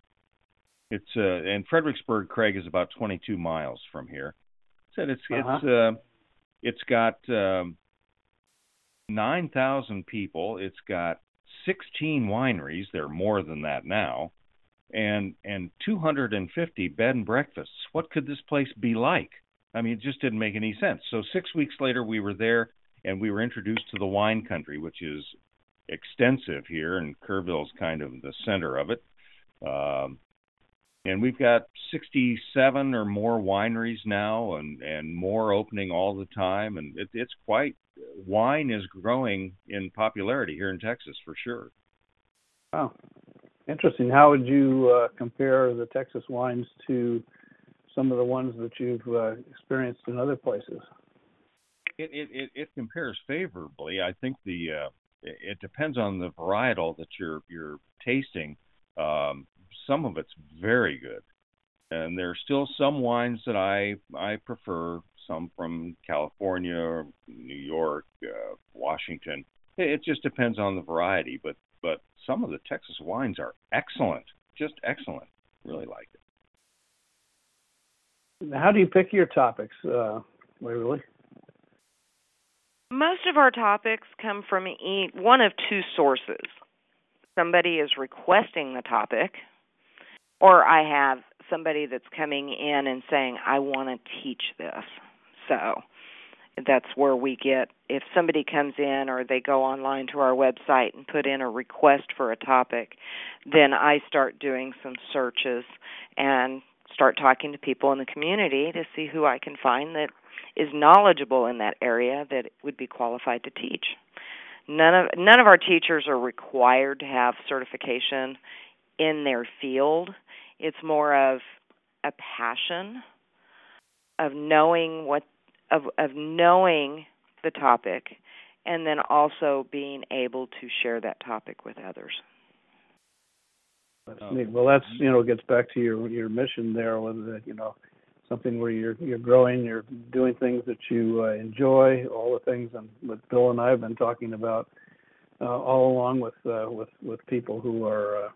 It's 0.95 1.17
uh, 1.17 1.21
and 1.51 1.67
Fredericksburg, 1.69 2.29
Craig, 2.29 2.57
is 2.57 2.67
about 2.67 2.89
22 2.97 3.37
miles 3.37 3.81
from 3.91 4.07
here. 4.07 4.35
Said 4.95 5.11
it's 5.11 5.23
Uh-huh. 5.31 5.57
it's 5.57 5.65
uh, 5.65 5.93
it's 6.63 6.83
got 6.89 7.19
um, 7.29 7.77
9,000 9.09 10.07
people. 10.07 10.59
It's 10.59 10.81
got 10.89 11.21
16 11.67 12.27
wineries. 12.29 12.85
There 12.93 13.05
are 13.05 13.09
more 13.09 13.43
than 13.43 13.63
that 13.63 13.85
now, 13.85 14.33
and 14.93 15.35
and 15.45 15.71
250 15.85 16.89
bed 16.89 17.15
and 17.17 17.27
breakfasts. 17.27 17.73
What 17.93 18.11
could 18.11 18.27
this 18.27 18.41
place 18.49 18.73
be 18.79 18.95
like? 18.95 19.31
I 19.75 19.83
mean, 19.83 19.95
it 19.95 20.01
just 20.01 20.21
didn't 20.21 20.39
make 20.39 20.55
any 20.55 20.77
sense. 20.81 21.01
So 21.11 21.23
six 21.33 21.53
weeks 21.55 21.75
later, 21.81 22.05
we 22.05 22.21
were 22.21 22.35
there, 22.35 22.71
and 23.05 23.21
we 23.21 23.31
were 23.33 23.43
introduced 23.43 23.91
to 23.91 23.99
the 23.99 24.07
wine 24.07 24.45
country, 24.45 24.79
which 24.79 25.03
is 25.03 25.25
extensive 25.89 26.65
here, 26.69 26.99
and 26.99 27.19
Kerrville's 27.21 27.73
kind 27.79 28.01
of 28.01 28.13
the 28.23 28.33
center 28.45 28.77
of 28.77 28.91
it. 28.91 29.03
Um, 29.67 30.19
and 31.05 31.21
we've 31.21 31.39
got 31.39 31.67
67 31.91 32.95
or 32.95 33.05
more 33.05 33.39
wineries 33.39 34.05
now, 34.05 34.57
and 34.57 34.83
and 34.83 35.15
more 35.15 35.53
opening 35.53 35.91
all 35.91 36.15
the 36.15 36.29
time, 36.35 36.79
and 36.79 36.97
it, 36.99 37.09
it's 37.13 37.35
quite 37.45 37.77
wine 38.27 38.71
is 38.71 38.87
growing 38.87 39.53
in 39.69 39.91
popularity 39.91 40.55
here 40.55 40.71
in 40.71 40.79
Texas 40.79 41.17
for 41.25 41.35
sure. 41.43 41.71
Wow. 42.73 42.93
Interesting. 43.69 44.11
How 44.11 44.31
would 44.31 44.47
you 44.47 44.91
uh, 44.91 45.09
compare 45.17 45.73
the 45.75 45.87
Texas 45.87 46.23
wines 46.29 46.67
to 46.87 47.23
some 47.95 48.11
of 48.11 48.19
the 48.19 48.25
ones 48.25 48.55
that 48.59 48.73
you've 48.79 49.07
uh, 49.09 49.37
experienced 49.51 50.03
in 50.07 50.19
other 50.19 50.37
places? 50.37 50.81
It 51.97 52.11
it 52.13 52.29
it, 52.33 52.51
it 52.55 52.69
compares 52.75 53.19
favorably. 53.27 54.01
I 54.03 54.13
think 54.21 54.37
the 54.45 54.69
uh, 54.73 54.89
it 55.23 55.37
it 55.43 55.61
depends 55.61 55.97
on 55.97 56.19
the 56.19 56.31
varietal 56.31 56.97
that 56.99 57.09
you're 57.19 57.41
you're 57.49 57.79
tasting. 58.05 58.57
Um, 58.99 59.47
some 59.87 60.05
of 60.05 60.17
it's 60.17 60.35
very 60.61 60.99
good, 60.99 61.23
and 61.91 62.19
there 62.19 62.31
are 62.31 62.37
still 62.45 62.69
some 62.79 63.01
wines 63.01 63.41
that 63.47 63.57
I 63.57 63.97
I 64.17 64.37
prefer. 64.37 65.01
Some 65.27 65.51
from 65.57 65.97
California, 66.07 67.03
New 67.27 67.55
York, 67.55 68.05
uh, 68.23 68.57
Washington. 68.75 69.43
It, 69.79 69.89
it 69.89 70.05
just 70.05 70.23
depends 70.23 70.59
on 70.59 70.77
the 70.77 70.83
variety, 70.83 71.41
but 71.43 71.57
but 71.83 72.03
some 72.27 72.45
of 72.45 72.51
the 72.51 72.59
Texas 72.69 72.97
wines 73.01 73.39
are 73.39 73.55
excellent, 73.73 74.27
just 74.59 74.75
excellent. 74.85 75.29
Really 75.65 75.87
like 75.87 76.09
it. 76.13 76.21
How 78.53 78.71
do 78.71 78.79
you 78.79 78.87
pick 78.87 79.15
your 79.15 79.25
topics, 79.27 79.75
uh, 79.85 80.21
Waverly? 80.61 81.03
Most 82.91 83.27
of 83.29 83.39
our 83.39 83.51
topics 83.51 84.07
come 84.21 84.45
from 84.49 84.67
e- 84.67 85.11
one 85.15 85.41
of 85.41 85.53
two 85.71 85.81
sources. 85.97 86.47
Somebody 87.39 87.77
is 87.77 87.91
requesting 87.99 88.75
the 88.75 88.83
topic, 88.83 89.33
or 90.41 90.65
I 90.65 90.89
have 90.89 91.19
somebody 91.51 91.87
that's 91.87 92.05
coming 92.17 92.51
in 92.51 92.87
and 92.87 93.03
saying, 93.11 93.39
I 93.45 93.59
want 93.59 93.89
to 93.89 94.11
teach 94.23 94.43
this. 94.59 94.85
So 95.49 95.83
that's 96.67 96.87
where 96.95 97.17
we 97.17 97.37
get 97.37 97.69
if 97.89 98.03
somebody 98.15 98.45
comes 98.45 98.75
in 98.79 99.07
or 99.09 99.25
they 99.25 99.41
go 99.41 99.63
online 99.63 100.07
to 100.13 100.21
our 100.21 100.33
website 100.33 100.95
and 100.95 101.07
put 101.07 101.27
in 101.27 101.41
a 101.41 101.51
request 101.51 102.05
for 102.17 102.33
a 102.33 102.37
topic, 102.37 102.97
then 103.51 103.75
I 103.75 104.01
start 104.07 104.39
doing 104.39 104.73
some 104.83 104.95
searches 105.13 105.65
and 106.17 106.63
start 106.93 107.19
talking 107.21 107.53
to 107.53 107.59
people 107.59 107.93
in 107.93 107.99
the 107.99 108.07
community 108.07 108.71
to 108.73 108.85
see 108.95 109.09
who 109.13 109.25
I 109.25 109.39
can 109.39 109.57
find 109.61 109.95
that 109.97 110.11
is 110.57 110.69
knowledgeable 110.73 111.47
in 111.47 111.59
that 111.59 111.77
area 111.83 112.27
that 112.31 112.51
would 112.63 112.77
be 112.77 112.87
qualified 112.87 113.43
to 113.45 113.51
teach. 113.51 113.87
None 114.67 114.95
of 114.95 115.07
none 115.19 115.41
of 115.41 115.47
our 115.47 115.59
teachers 115.59 116.07
are 116.09 116.19
required 116.19 117.01
to 117.01 117.07
have 117.07 117.35
certification 117.49 118.39
in 118.99 119.25
their 119.25 119.47
field. 119.61 120.11
It's 120.59 120.77
more 120.83 121.15
of 121.15 121.41
a 122.05 122.13
passion 122.13 123.03
of 124.19 124.33
knowing 124.33 125.07
what 125.07 125.25
of 125.71 125.83
of 125.99 126.11
knowing 126.15 127.07
the 127.43 127.51
topic 127.51 128.17
and 128.67 128.87
then 128.87 128.99
also 129.09 129.67
being 129.71 130.05
able 130.11 130.47
to 130.47 130.69
share 130.83 131.01
that 131.01 131.19
topic 131.25 131.65
with 131.65 131.77
others. 131.79 132.13
That's 134.07 134.21
neat. 134.33 134.51
Well, 134.51 134.67
that's 134.67 134.85
you 134.99 135.11
know 135.11 135.23
gets 135.23 135.43
back 135.49 135.73
to 135.75 135.81
your 135.81 136.09
your 136.09 136.29
mission 136.29 136.73
there 136.73 137.01
with 137.01 137.17
the, 137.25 137.41
you 137.47 137.55
know 137.55 137.75
something 138.29 138.59
where 138.59 138.71
you're 138.71 138.97
you're 139.01 139.19
growing, 139.19 139.65
you're 139.65 139.85
doing 140.13 140.35
things 140.35 140.63
that 140.67 140.79
you 140.91 141.25
uh, 141.25 141.33
enjoy, 141.33 142.07
all 142.07 142.35
the 142.35 142.51
things 142.51 142.71
and 142.75 142.89
what 143.01 143.27
Bill 143.29 143.51
and 143.51 143.61
I 143.61 143.71
have 143.71 143.81
been 143.81 143.97
talking 143.97 144.35
about 144.35 144.69
uh, 145.41 145.45
all 145.45 145.93
along 145.93 146.21
with 146.21 146.35
uh, 146.47 146.71
with 146.71 146.91
with 147.03 147.27
people 147.27 147.61
who 147.61 147.87
are 147.87 148.27
uh, 148.27 148.29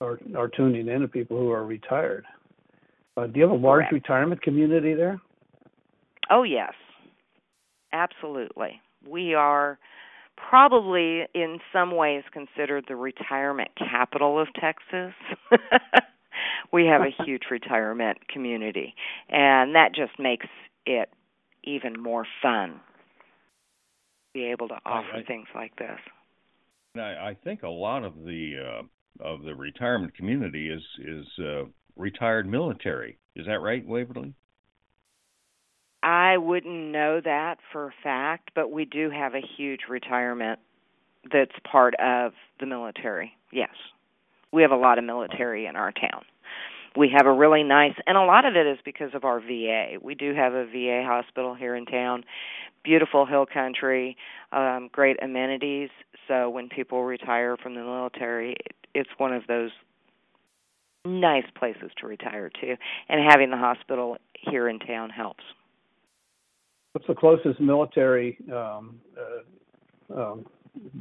are 0.00 0.18
are 0.36 0.48
tuning 0.48 0.88
in 0.88 1.00
to 1.00 1.08
people 1.08 1.38
who 1.38 1.50
are 1.50 1.64
retired. 1.64 2.24
Uh, 3.16 3.26
do 3.26 3.38
you 3.38 3.42
have 3.42 3.50
a 3.50 3.54
large 3.54 3.80
Correct. 3.80 3.92
retirement 3.92 4.42
community 4.42 4.94
there? 4.94 5.20
Oh 6.30 6.42
yes. 6.42 6.72
Absolutely. 7.92 8.80
We 9.08 9.34
are 9.34 9.78
probably 10.36 11.24
in 11.34 11.58
some 11.72 11.94
ways 11.94 12.22
considered 12.32 12.84
the 12.88 12.96
retirement 12.96 13.70
capital 13.76 14.40
of 14.40 14.48
Texas. 14.54 15.12
we 16.72 16.86
have 16.86 17.02
a 17.02 17.10
huge 17.24 17.42
retirement 17.50 18.28
community 18.28 18.94
and 19.28 19.74
that 19.74 19.94
just 19.94 20.18
makes 20.18 20.46
it 20.86 21.10
even 21.64 22.00
more 22.00 22.26
fun 22.40 22.70
to 22.70 22.78
be 24.32 24.44
able 24.44 24.68
to 24.68 24.78
offer 24.86 25.16
I- 25.18 25.24
things 25.24 25.48
like 25.54 25.76
this. 25.76 25.98
And 26.94 27.04
I, 27.04 27.30
I 27.30 27.36
think 27.44 27.62
a 27.62 27.68
lot 27.68 28.02
of 28.04 28.24
the 28.24 28.80
uh, 28.80 28.82
of 29.18 29.42
the 29.42 29.54
retirement 29.54 30.14
community 30.14 30.68
is 30.70 30.82
is 30.98 31.26
uh, 31.38 31.64
retired 31.96 32.48
military. 32.48 33.18
Is 33.36 33.46
that 33.46 33.60
right, 33.60 33.86
Waverly? 33.86 34.34
I 36.02 36.38
wouldn't 36.38 36.92
know 36.92 37.20
that 37.22 37.58
for 37.72 37.88
a 37.88 37.92
fact, 38.02 38.50
but 38.54 38.70
we 38.70 38.84
do 38.84 39.10
have 39.10 39.34
a 39.34 39.42
huge 39.56 39.80
retirement 39.88 40.58
that's 41.30 41.52
part 41.70 41.94
of 41.96 42.32
the 42.58 42.66
military. 42.66 43.32
Yes. 43.52 43.70
We 44.52 44.62
have 44.62 44.70
a 44.70 44.76
lot 44.76 44.98
of 44.98 45.04
military 45.04 45.66
in 45.66 45.76
our 45.76 45.92
town. 45.92 46.24
We 46.96 47.10
have 47.16 47.26
a 47.26 47.32
really 47.32 47.62
nice 47.62 47.94
and 48.06 48.16
a 48.16 48.24
lot 48.24 48.46
of 48.46 48.56
it 48.56 48.66
is 48.66 48.78
because 48.84 49.14
of 49.14 49.24
our 49.24 49.40
VA. 49.40 49.98
We 50.02 50.14
do 50.14 50.34
have 50.34 50.54
a 50.54 50.64
VA 50.64 51.04
hospital 51.04 51.54
here 51.54 51.76
in 51.76 51.86
town. 51.86 52.24
Beautiful 52.82 53.26
hill 53.26 53.46
country, 53.46 54.16
um 54.52 54.88
great 54.90 55.22
amenities. 55.22 55.90
So 56.26 56.50
when 56.50 56.68
people 56.68 57.04
retire 57.04 57.56
from 57.56 57.74
the 57.74 57.82
military, 57.82 58.52
it, 58.52 58.74
it's 58.94 59.10
one 59.18 59.32
of 59.32 59.46
those 59.46 59.70
nice 61.04 61.44
places 61.58 61.90
to 61.98 62.06
retire 62.06 62.50
to 62.60 62.76
and 63.08 63.30
having 63.30 63.50
the 63.50 63.56
hospital 63.56 64.16
here 64.34 64.68
in 64.68 64.78
town 64.78 65.10
helps. 65.10 65.44
What's 66.92 67.06
the 67.06 67.14
closest 67.14 67.60
military 67.60 68.36
um, 68.52 69.00
uh, 69.16 70.20
um, 70.20 70.46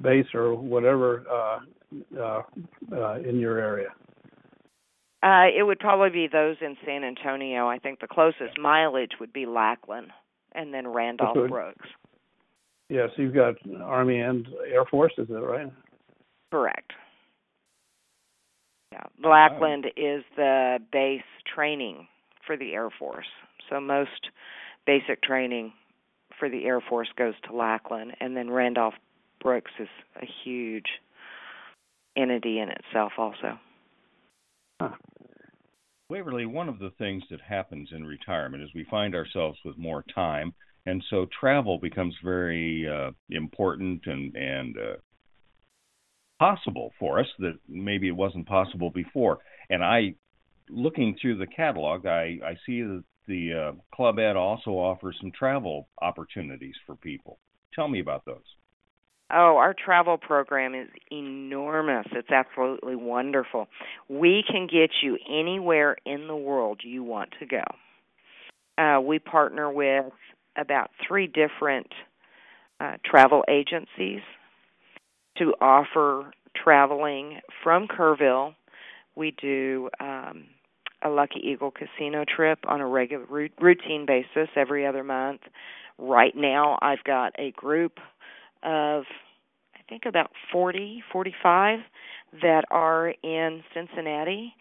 base 0.02 0.28
or 0.34 0.54
whatever 0.56 1.26
uh, 1.30 1.60
uh, 2.18 2.42
uh, 2.94 3.16
in 3.16 3.40
your 3.40 3.58
area? 3.58 3.90
Uh, 5.22 5.48
it 5.54 5.64
would 5.64 5.80
probably 5.80 6.10
be 6.10 6.28
those 6.32 6.56
in 6.62 6.78
San 6.86 7.04
Antonio. 7.04 7.68
I 7.68 7.78
think 7.80 8.00
the 8.00 8.08
closest 8.08 8.58
mileage 8.58 9.14
would 9.20 9.34
be 9.34 9.46
Lackland, 9.46 10.12
and 10.54 10.74
then 10.74 10.88
Randolph 10.88 11.50
Brooks. 11.50 11.88
Yeah, 12.88 13.08
so 13.16 13.22
you've 13.22 13.34
got 13.34 13.56
Army 13.82 14.20
and 14.20 14.48
Air 14.72 14.86
Force, 14.86 15.14
is 15.18 15.28
that 15.28 15.42
right? 15.42 15.72
Correct. 16.52 16.94
Yeah, 18.92 19.04
Lackland 19.24 19.86
is 19.98 20.24
the 20.36 20.80
base 20.92 21.22
training 21.54 22.08
for 22.46 22.58
the 22.58 22.74
Air 22.74 22.90
Force. 22.98 23.28
So 23.70 23.80
most 23.80 24.30
basic 24.86 25.22
training 25.22 25.74
for 26.40 26.50
the 26.50 26.66
Air 26.66 26.82
Force 26.82 27.10
goes 27.18 27.36
to 27.48 27.56
Lackland, 27.56 28.14
and 28.20 28.36
then 28.36 28.50
Randolph 28.50 28.96
Brooks 29.42 29.72
is 29.80 29.88
a 30.16 30.26
huge 30.44 30.88
entity 32.18 32.60
in 32.60 32.70
itself, 32.70 33.14
also. 33.18 33.60
Waverly, 36.10 36.46
one 36.46 36.70
of 36.70 36.80
the 36.80 36.92
things 36.98 37.24
that 37.30 37.42
happens 37.42 37.90
in 37.92 38.04
retirement 38.04 38.64
is 38.64 38.70
we 38.74 38.86
find 38.90 39.14
ourselves 39.14 39.60
with 39.64 39.78
more 39.78 40.04
time, 40.16 40.54
and 40.88 41.04
so 41.10 41.28
travel 41.40 41.78
becomes 41.78 42.16
very 42.24 42.88
uh, 42.88 43.12
important 43.30 44.02
and 44.08 44.36
and 44.36 44.76
uh, 44.78 44.96
possible 46.40 46.92
for 47.00 47.20
us 47.20 47.28
that 47.40 47.60
maybe 47.68 48.08
it 48.08 48.16
wasn't 48.16 48.48
possible 48.48 48.90
before. 48.90 49.40
And 49.70 49.84
I, 49.84 50.16
looking 50.70 51.18
through 51.22 51.38
the 51.38 51.48
catalog, 51.48 52.06
I 52.06 52.40
I 52.44 52.56
see 52.66 52.82
that 52.82 53.04
the 53.28 53.54
uh, 53.54 53.72
Club 53.96 54.18
Ed 54.18 54.36
also 54.36 54.72
offers 54.72 55.18
some 55.22 55.32
travel 55.32 55.88
opportunities 56.02 56.76
for 56.86 56.96
people. 56.96 57.38
Tell 57.74 57.88
me 57.88 58.00
about 58.00 58.26
those. 58.26 58.38
Oh, 59.32 59.58
our 59.58 59.76
travel 59.76 60.18
program 60.18 60.74
is 60.74 60.88
enormous. 61.12 62.08
It's 62.14 62.32
absolutely 62.32 62.96
wonderful. 62.96 63.68
We 64.08 64.44
can 64.50 64.66
get 64.66 64.90
you 65.04 65.20
anywhere 65.30 65.98
in 66.04 66.28
the 66.28 66.36
world 66.36 66.82
you 66.84 67.04
want 67.04 67.30
to 67.40 67.46
go. 67.46 67.64
Uh, 68.84 69.00
we 69.02 69.20
partner 69.20 69.72
with 69.72 70.06
about 70.58 70.90
three 71.08 71.28
different 71.28 71.88
uh, 72.80 72.96
travel 73.06 73.44
agencies 73.48 74.22
to 75.40 75.54
offer 75.62 76.32
traveling 76.56 77.40
from 77.64 77.88
Kerrville. 77.88 78.54
We 79.16 79.32
do 79.42 79.90
um, 80.00 80.46
a 81.04 81.10
Lucky 81.10 81.40
Eagle 81.44 81.72
casino 81.72 82.26
trip 82.26 82.60
on 82.68 82.82
a 82.82 82.88
regular 82.88 83.26
rou- 83.26 83.50
routine 83.60 84.06
basis 84.06 84.50
every 84.56 84.86
other 84.86 85.04
month. 85.04 85.42
Right 85.98 86.36
now, 86.36 86.78
I've 86.82 87.04
got 87.04 87.34
a 87.38 87.52
group 87.52 87.98
of 88.64 89.04
I 89.76 89.82
think 89.90 90.04
about 90.06 90.32
40, 90.52 91.04
45 91.12 91.80
that 92.42 92.66
are 92.70 93.14
in 93.24 93.64
Cincinnati 93.74 94.54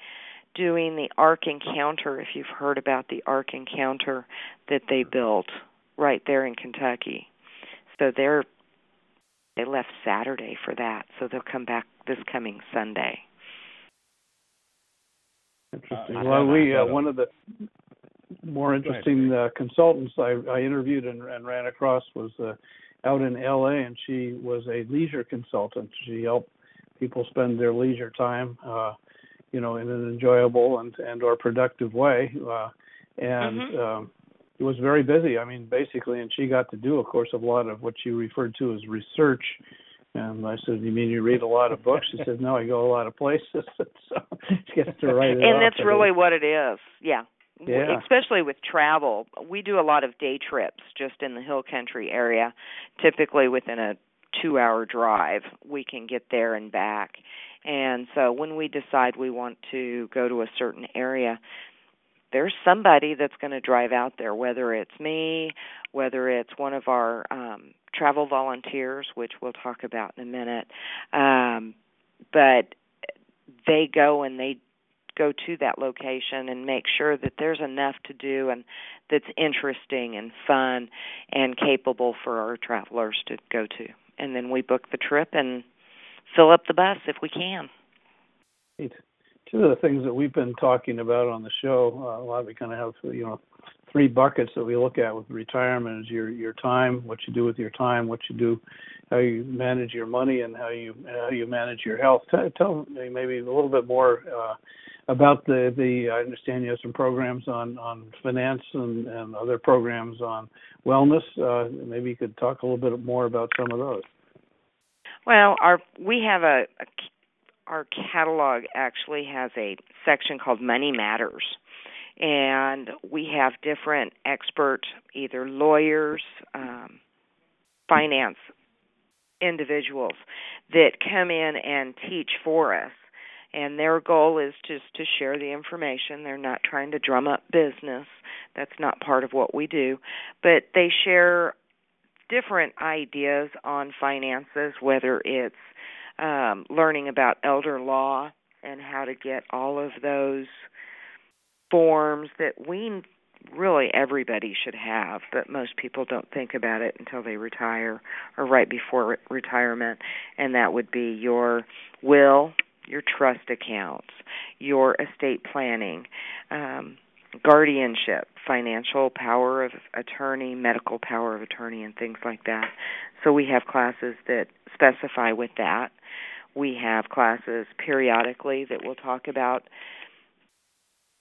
doing 0.55 0.97
the 0.97 1.09
Ark 1.19 1.47
Encounter 1.47 2.21
if 2.21 2.29
you've 2.35 2.47
heard 2.47 2.79
about 2.79 3.09
the 3.09 3.23
Ark 3.27 3.53
Encounter 3.53 4.27
that 4.69 4.83
they 4.89 5.05
built 5.05 5.47
right 5.97 6.23
there 6.27 6.47
in 6.47 6.55
Kentucky. 6.55 7.29
So 7.99 8.11
they're 8.17 8.45
they 9.59 9.65
left 9.65 9.89
Saturday 10.05 10.57
for 10.65 10.75
that, 10.77 11.03
so 11.19 11.29
they'll 11.31 11.41
come 11.51 11.65
back 11.65 11.85
this 12.07 12.17
coming 12.31 12.61
Sunday. 12.73 13.19
Interesting. 15.73 16.17
Uh, 16.17 16.25
well, 16.25 16.47
we 16.47 16.75
uh, 16.75 16.87
one 16.87 17.07
of 17.07 17.17
the 17.17 17.27
more 18.45 18.75
interesting 18.75 19.33
uh, 19.33 19.49
consultants 19.57 20.13
I, 20.17 20.37
I 20.49 20.61
interviewed 20.61 21.05
and, 21.05 21.23
and 21.23 21.45
ran 21.45 21.67
across 21.67 22.05
was 22.15 22.31
uh, 22.39 22.55
out 23.05 23.21
in 23.21 23.37
L.A. 23.43 23.75
and 23.75 23.97
she 24.07 24.39
was 24.41 24.63
a 24.69 24.85
leisure 24.91 25.25
consultant. 25.25 25.91
She 26.07 26.23
helped 26.23 26.51
people 27.01 27.27
spend 27.29 27.59
their 27.59 27.75
leisure 27.75 28.13
time, 28.17 28.57
uh, 28.65 28.95
you 29.51 29.61
know, 29.61 29.77
in 29.77 29.91
an 29.91 30.09
enjoyable 30.09 30.79
and 30.79 30.95
and 31.01 31.23
or 31.23 31.37
productive 31.37 31.95
way. 31.95 32.33
Uh, 32.49 32.69
and 33.19 33.61
Mhm. 33.61 33.79
um, 33.79 34.11
it 34.59 34.65
was 34.65 34.77
very 34.79 35.03
busy. 35.03 35.39
I 35.39 35.45
mean, 35.45 35.67
basically, 35.71 36.21
and 36.21 36.33
she 36.35 36.47
got 36.47 36.71
to 36.71 36.77
do, 36.77 36.99
of 36.99 37.07
course, 37.07 37.29
a 37.33 37.37
lot 37.37 37.69
of 37.69 37.83
what 37.83 37.95
you 38.05 38.17
referred 38.17 38.55
to 38.59 38.75
as 38.75 38.87
research. 38.87 39.45
And 40.15 40.47
I 40.47 40.57
said, 40.67 40.81
"You 40.81 40.91
mean 40.91 41.11
you 41.11 41.23
read 41.23 41.43
a 41.43 41.47
lot 41.47 41.71
of 41.71 41.83
books?" 41.83 42.07
She 42.11 42.19
said, 42.25 42.41
"No, 42.41 42.57
I 42.57 42.67
go 42.67 42.87
a 42.87 42.91
lot 42.91 43.07
of 43.07 43.17
places." 43.17 43.47
so 43.55 44.21
she 44.49 44.75
gets 44.75 44.99
to 45.01 45.15
write 45.15 45.37
it 45.37 45.43
and 45.43 45.63
that's 45.63 45.79
really 45.85 46.09
guess. 46.11 46.17
what 46.17 46.33
it 46.33 46.43
is. 46.43 46.79
Yeah. 47.01 47.23
Yeah. 47.67 47.99
Especially 47.99 48.43
with 48.43 48.57
travel, 48.63 49.27
we 49.49 49.63
do 49.63 49.81
a 49.81 49.83
lot 49.83 50.05
of 50.05 50.17
day 50.19 50.39
trips 50.39 50.83
just 50.97 51.23
in 51.23 51.35
the 51.35 51.43
hill 51.43 51.63
country 51.69 52.09
area. 52.11 52.55
Typically 53.03 53.49
within 53.49 53.81
a 53.81 53.97
2-hour 54.45 54.87
drive, 54.87 55.43
we 55.69 55.85
can 55.85 56.07
get 56.07 56.27
there 56.31 56.55
and 56.55 56.71
back. 56.71 57.15
And 57.65 58.07
so 58.15 58.33
when 58.33 58.57
we 58.57 58.69
decide 58.69 59.17
we 59.17 59.31
want 59.31 59.59
to 59.73 60.09
go 60.15 60.29
to 60.29 60.43
a 60.43 60.47
certain 60.57 60.87
area, 60.95 61.41
there's 62.33 62.55
somebody 62.65 63.15
that's 63.15 63.35
going 63.41 63.51
to 63.53 63.61
drive 63.61 63.93
out 63.93 64.15
there 64.19 64.35
whether 64.35 64.75
it's 64.75 64.99
me, 65.01 65.53
whether 65.93 66.29
it's 66.29 66.51
one 66.57 66.75
of 66.75 66.89
our 66.89 67.25
um 67.31 67.75
travel 67.95 68.27
volunteers, 68.27 69.07
which 69.15 69.33
we'll 69.41 69.53
talk 69.53 69.83
about 69.83 70.15
in 70.17 70.23
a 70.23 70.27
minute. 70.27 70.69
Um 71.13 71.75
but 72.33 72.75
they 73.67 73.89
go 73.93 74.23
and 74.23 74.39
they 74.39 74.59
go 75.17 75.33
to 75.47 75.57
that 75.59 75.79
location 75.79 76.49
and 76.49 76.65
make 76.65 76.85
sure 76.97 77.17
that 77.17 77.33
there's 77.39 77.61
enough 77.61 77.97
to 78.05 78.13
do 78.13 78.51
and 78.51 78.65
that's 79.11 79.25
interesting 79.37 80.17
and 80.17 80.31
fun 80.47 80.89
and 81.33 81.57
capable 81.57 82.15
for 82.23 82.41
our 82.41 82.57
travelers 82.57 83.17
to 83.27 83.37
go 83.51 83.67
to. 83.67 83.89
And 84.19 84.37
then 84.37 84.51
we 84.51 84.63
book 84.63 84.91
the 84.91 84.99
trip 84.99 85.31
and 85.33 85.65
fill 86.37 86.51
up 86.51 86.67
the 86.67 86.75
bus 86.75 86.99
if 87.07 87.17
we 87.23 87.29
can. 87.29 87.69
Two 89.51 89.65
of 89.65 89.71
the 89.71 89.77
things 89.77 90.05
that 90.05 90.13
we've 90.13 90.33
been 90.33 90.55
talking 90.55 90.99
about 90.99 91.29
on 91.29 91.43
the 91.43 91.51
show, 91.63 91.93
uh, 92.03 92.23
a 92.23 92.25
lot 92.25 92.47
we 92.47 92.55
kind 92.55 92.73
of 92.73 92.79
have, 92.79 93.15
you 93.15 93.25
know, 93.25 93.41
three 93.91 94.09
buckets 94.09 94.51
that 94.55 94.65
we 94.65 94.77
look 94.77 94.99
at 94.99 95.15
with 95.15 95.29
retirement 95.31 96.05
is 96.05 96.11
your 96.11 96.29
your 96.29 96.53
time, 96.55 97.07
what 97.07 97.19
you 97.27 97.33
do 97.33 97.45
with 97.45 97.59
your 97.59 97.71
time, 97.71 98.07
what 98.07 98.21
you 98.29 98.37
do, 98.37 98.61
how 99.11 99.19
you 99.19 99.45
manage 99.45 99.93
your 99.93 100.07
money, 100.07 100.43
and 100.43 100.57
how 100.57 100.69
you 100.69 100.95
how 101.07 101.31
you 101.31 101.47
manage 101.47 101.81
your 101.85 101.97
health. 101.97 102.23
Tell, 102.31 102.51
tell 102.57 102.87
me 102.91 103.09
maybe 103.09 103.39
a 103.39 103.45
little 103.45 103.69
bit 103.69 103.87
more 103.87 104.23
uh, 104.29 104.55
about 105.09 105.47
the 105.47 105.73
the. 105.77 106.11
I 106.11 106.21
understand 106.21 106.65
you 106.65 106.71
have 106.71 106.79
some 106.83 106.93
programs 106.93 107.49
on 107.49 107.79
on 107.79 108.13
finance 108.23 108.63
and 108.75 109.07
and 109.07 109.35
other 109.35 109.59
programs 109.59 110.21
on 110.21 110.49
wellness. 110.87 111.23
Uh, 111.41 111.71
maybe 111.87 112.11
you 112.11 112.17
could 112.17 112.37
talk 112.37 112.63
a 112.63 112.67
little 112.67 112.91
bit 112.91 113.05
more 113.05 113.25
about 113.25 113.51
some 113.59 113.73
of 113.73 113.79
those. 113.79 114.03
Well, 115.27 115.57
our 115.61 115.79
we 115.99 116.23
have 116.27 116.43
a, 116.43 116.65
a 116.81 116.87
our 117.69 117.87
catalog 118.13 118.65
actually 118.75 119.25
has 119.31 119.51
a 119.57 119.77
section 120.05 120.39
called 120.39 120.61
Money 120.61 120.93
Matters. 120.93 121.45
And 122.19 122.91
we 123.09 123.31
have 123.37 123.53
different 123.63 124.13
expert, 124.25 124.81
either 125.15 125.49
lawyers, 125.49 126.23
um, 126.55 127.01
finance 127.89 128.37
individuals 129.41 130.15
that 130.73 130.93
come 131.03 131.31
in 131.31 131.55
and 131.57 131.95
teach 132.09 132.31
for 132.43 132.75
us. 132.75 132.91
And 133.55 133.79
their 133.79 134.01
goal 134.01 134.39
is 134.39 134.53
just 134.67 134.85
to 134.97 135.05
share 135.19 135.39
the 135.39 135.53
information. 135.53 136.23
They're 136.23 136.37
not 136.37 136.61
trying 136.69 136.91
to 136.91 136.99
drum 136.99 137.27
up 137.27 137.45
business. 137.51 138.07
That's 138.55 138.79
not 138.79 139.01
part 139.01 139.25
of 139.25 139.33
what 139.33 139.55
we 139.55 139.67
do. 139.67 139.99
But 140.43 140.65
they 140.75 140.89
share 141.05 141.55
different 142.29 142.75
ideas 142.83 143.49
on 143.65 143.95
finances, 143.99 144.75
whether 144.81 145.23
it's 145.25 145.55
um, 146.19 146.65
learning 146.71 147.09
about 147.09 147.39
elder 147.45 147.81
law 147.81 148.31
and 148.63 148.81
how 148.81 149.05
to 149.05 149.15
get 149.15 149.45
all 149.51 149.79
of 149.79 149.91
those 150.03 150.47
forms 151.71 152.29
that 152.39 152.69
we 152.69 153.03
really 153.57 153.89
everybody 153.95 154.55
should 154.65 154.75
have, 154.75 155.21
but 155.33 155.49
most 155.49 155.77
people 155.77 156.05
don't 156.05 156.29
think 156.33 156.55
about 156.55 156.83
it 156.83 156.97
until 156.99 157.23
they 157.23 157.37
retire 157.37 158.01
or 158.37 158.47
right 158.47 158.69
before 158.69 159.07
re- 159.07 159.17
retirement. 159.31 160.01
And 160.37 160.55
that 160.55 160.73
would 160.73 160.91
be 160.91 161.13
your 161.13 161.65
will, 162.03 162.53
your 162.87 163.03
trust 163.03 163.49
accounts, 163.51 164.09
your 164.59 164.97
estate 164.97 165.43
planning, 165.51 166.07
um, 166.51 166.99
guardianship, 167.43 168.29
financial 168.47 169.11
power 169.15 169.65
of 169.65 169.73
attorney, 169.95 170.55
medical 170.55 170.99
power 170.99 171.37
of 171.37 171.43
attorney, 171.43 171.85
and 171.85 171.95
things 171.95 172.19
like 172.25 172.45
that. 172.45 172.71
So 173.23 173.33
we 173.33 173.47
have 173.47 173.65
classes 173.65 174.15
that 174.27 174.47
specify 174.75 175.33
with 175.33 175.51
that. 175.59 175.91
We 176.59 176.77
have 176.83 177.09
classes 177.09 177.69
periodically 177.79 178.65
that 178.65 178.85
will 178.85 178.97
talk 178.97 179.29
about 179.29 179.69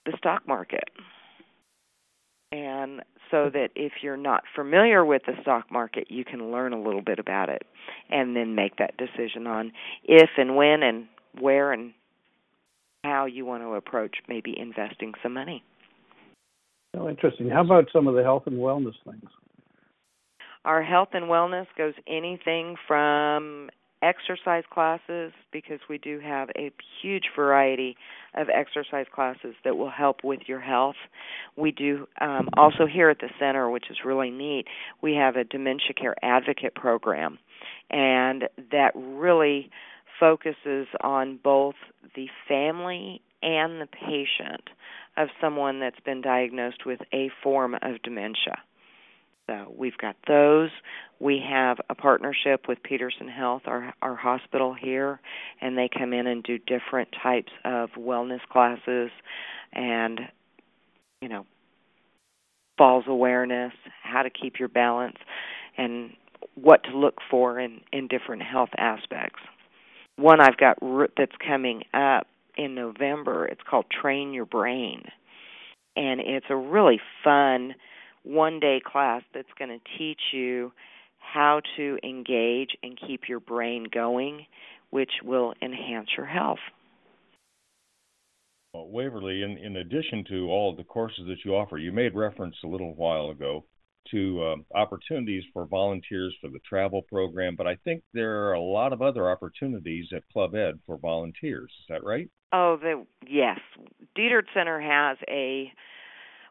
the 0.07 0.13
stock 0.17 0.47
market. 0.47 0.85
And 2.51 3.01
so 3.29 3.51
that 3.53 3.69
if 3.75 3.91
you're 4.01 4.17
not 4.17 4.45
familiar 4.55 5.05
with 5.05 5.21
the 5.27 5.33
stock 5.41 5.71
market, 5.71 6.09
you 6.09 6.25
can 6.25 6.51
learn 6.51 6.73
a 6.73 6.81
little 6.81 7.03
bit 7.03 7.19
about 7.19 7.49
it 7.49 7.67
and 8.09 8.35
then 8.35 8.55
make 8.55 8.77
that 8.77 8.97
decision 8.97 9.45
on 9.45 9.73
if 10.05 10.29
and 10.37 10.55
when 10.55 10.81
and 10.81 11.05
where 11.39 11.71
and 11.71 11.93
how 13.03 13.25
you 13.25 13.45
want 13.45 13.61
to 13.61 13.75
approach 13.75 14.15
maybe 14.27 14.57
investing 14.57 15.13
some 15.21 15.35
money. 15.35 15.63
Oh, 16.97 17.07
interesting. 17.07 17.47
How 17.47 17.63
about 17.63 17.89
some 17.93 18.07
of 18.07 18.15
the 18.15 18.23
health 18.23 18.43
and 18.47 18.57
wellness 18.57 18.95
things? 19.05 19.29
Our 20.65 20.81
health 20.81 21.09
and 21.13 21.25
wellness 21.25 21.67
goes 21.77 21.93
anything 22.07 22.75
from 22.87 23.69
exercise 24.01 24.63
classes 24.71 25.31
because 25.51 25.79
we 25.89 25.97
do 25.97 26.19
have 26.19 26.49
a 26.57 26.71
huge 27.01 27.25
variety 27.35 27.95
of 28.35 28.47
exercise 28.49 29.07
classes 29.13 29.55
that 29.63 29.77
will 29.77 29.89
help 29.89 30.23
with 30.23 30.41
your 30.47 30.59
health. 30.59 30.95
We 31.55 31.71
do 31.71 32.07
um, 32.21 32.49
also 32.55 32.85
here 32.85 33.09
at 33.09 33.19
the 33.19 33.29
center, 33.39 33.69
which 33.69 33.89
is 33.89 33.97
really 34.05 34.29
neat, 34.29 34.65
we 35.01 35.15
have 35.15 35.35
a 35.35 35.43
dementia 35.43 35.93
care 35.99 36.15
advocate 36.23 36.75
program, 36.75 37.39
and 37.89 38.43
that 38.71 38.91
really 38.95 39.69
focuses 40.19 40.87
on 41.01 41.39
both 41.43 41.75
the 42.15 42.27
family 42.47 43.21
and 43.41 43.81
the 43.81 43.87
patient 43.87 44.69
of 45.15 45.29
someone 45.41 45.79
that's 45.79 45.99
been 46.01 46.21
diagnosed 46.21 46.85
with 46.85 46.99
a 47.13 47.29
form 47.43 47.75
of 47.75 48.01
dementia. 48.03 48.57
So 49.49 49.73
we've 49.75 49.97
got 49.97 50.15
those. 50.27 50.69
We 51.19 51.41
have 51.49 51.77
a 51.89 51.95
partnership 51.95 52.67
with 52.67 52.83
Peterson 52.83 53.27
Health, 53.27 53.63
our 53.65 53.93
our 54.01 54.15
hospital 54.15 54.73
here, 54.73 55.19
and 55.61 55.77
they 55.77 55.89
come 55.97 56.13
in 56.13 56.27
and 56.27 56.43
do 56.43 56.57
different 56.57 57.09
types 57.23 57.51
of 57.63 57.89
wellness 57.97 58.41
classes 58.51 59.09
and 59.73 60.19
you 61.21 61.29
know 61.29 61.45
falls 62.77 63.05
awareness, 63.07 63.73
how 64.03 64.21
to 64.21 64.29
keep 64.29 64.59
your 64.59 64.69
balance 64.69 65.17
and 65.77 66.11
what 66.55 66.83
to 66.83 66.97
look 66.97 67.15
for 67.31 67.59
in 67.59 67.81
in 67.93 68.07
different 68.07 68.43
health 68.43 68.69
aspects. 68.77 69.39
One 70.17 70.41
I've 70.41 70.57
got 70.57 70.77
that's 71.15 71.35
coming 71.45 71.83
up 71.93 72.27
in 72.57 72.75
November. 72.75 73.45
It's 73.45 73.61
called 73.67 73.85
Train 73.89 74.33
Your 74.33 74.45
Brain. 74.45 75.03
And 75.95 76.19
it's 76.19 76.45
a 76.49 76.55
really 76.55 76.99
fun 77.23 77.73
one 78.27 78.59
day 78.59 78.81
class 78.85 79.21
that's 79.33 79.47
going 79.57 79.69
to 79.69 79.97
teach 79.97 80.19
you 80.33 80.71
how 81.19 81.61
to 81.77 81.97
engage 82.03 82.69
and 82.83 82.99
keep 83.07 83.21
your 83.27 83.39
brain 83.39 83.87
going, 83.91 84.45
which 84.89 85.11
will 85.23 85.53
enhance 85.61 86.09
your 86.15 86.25
health. 86.25 86.59
Well, 88.73 88.89
Waverly, 88.89 89.43
in, 89.43 89.57
in 89.57 89.77
addition 89.77 90.23
to 90.29 90.49
all 90.49 90.71
of 90.71 90.77
the 90.77 90.83
courses 90.83 91.25
that 91.27 91.37
you 91.43 91.55
offer, 91.55 91.77
you 91.77 91.91
made 91.91 92.15
reference 92.15 92.55
a 92.63 92.67
little 92.67 92.93
while 92.95 93.29
ago 93.29 93.65
to 94.11 94.43
uh, 94.43 94.77
opportunities 94.77 95.43
for 95.53 95.65
volunteers 95.65 96.33
for 96.39 96.49
the 96.49 96.59
travel 96.67 97.01
program, 97.01 97.55
but 97.57 97.67
I 97.67 97.75
think 97.83 98.03
there 98.13 98.47
are 98.47 98.53
a 98.53 98.61
lot 98.61 98.93
of 98.93 99.01
other 99.01 99.29
opportunities 99.29 100.05
at 100.15 100.27
Club 100.31 100.55
Ed 100.55 100.79
for 100.85 100.97
volunteers. 100.97 101.71
Is 101.79 101.85
that 101.89 102.03
right? 102.03 102.29
Oh, 102.53 102.77
the 102.79 103.05
yes. 103.27 103.59
Dietert 104.17 104.45
Center 104.53 104.79
has 104.79 105.17
a 105.27 105.71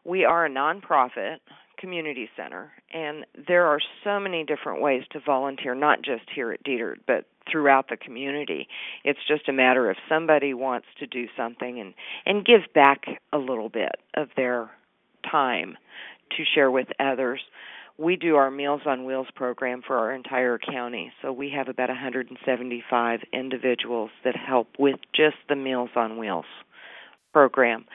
we 0.05 0.23
are 0.23 0.45
a 0.45 0.49
nonprofit 0.49 1.37
community 1.77 2.29
center 2.35 2.71
and 2.93 3.25
there 3.47 3.65
are 3.65 3.79
so 4.03 4.19
many 4.19 4.43
different 4.43 4.81
ways 4.81 5.03
to 5.11 5.19
volunteer 5.19 5.75
not 5.75 6.01
just 6.01 6.23
here 6.33 6.51
at 6.51 6.63
Dietert 6.63 6.97
but 7.05 7.25
throughout 7.49 7.89
the 7.89 7.97
community. 7.97 8.67
It's 9.03 9.19
just 9.27 9.47
a 9.47 9.53
matter 9.53 9.89
of 9.89 9.97
somebody 10.09 10.53
wants 10.53 10.87
to 10.99 11.07
do 11.07 11.27
something 11.35 11.79
and 11.79 11.93
and 12.25 12.45
give 12.45 12.61
back 12.73 13.03
a 13.31 13.37
little 13.37 13.69
bit 13.69 13.95
of 14.15 14.29
their 14.35 14.69
time 15.29 15.77
to 16.35 16.43
share 16.53 16.71
with 16.71 16.87
others. 16.99 17.41
We 17.97 18.15
do 18.15 18.35
our 18.35 18.51
Meals 18.51 18.81
on 18.85 19.05
Wheels 19.05 19.27
program 19.35 19.81
for 19.85 19.97
our 19.97 20.13
entire 20.13 20.59
county. 20.59 21.11
So 21.21 21.31
we 21.31 21.51
have 21.55 21.67
about 21.67 21.89
175 21.89 23.19
individuals 23.33 24.11
that 24.23 24.35
help 24.35 24.67
with 24.77 24.99
just 25.15 25.37
the 25.49 25.55
Meals 25.55 25.89
on 25.95 26.19
Wheels 26.19 26.45
program. 27.33 27.85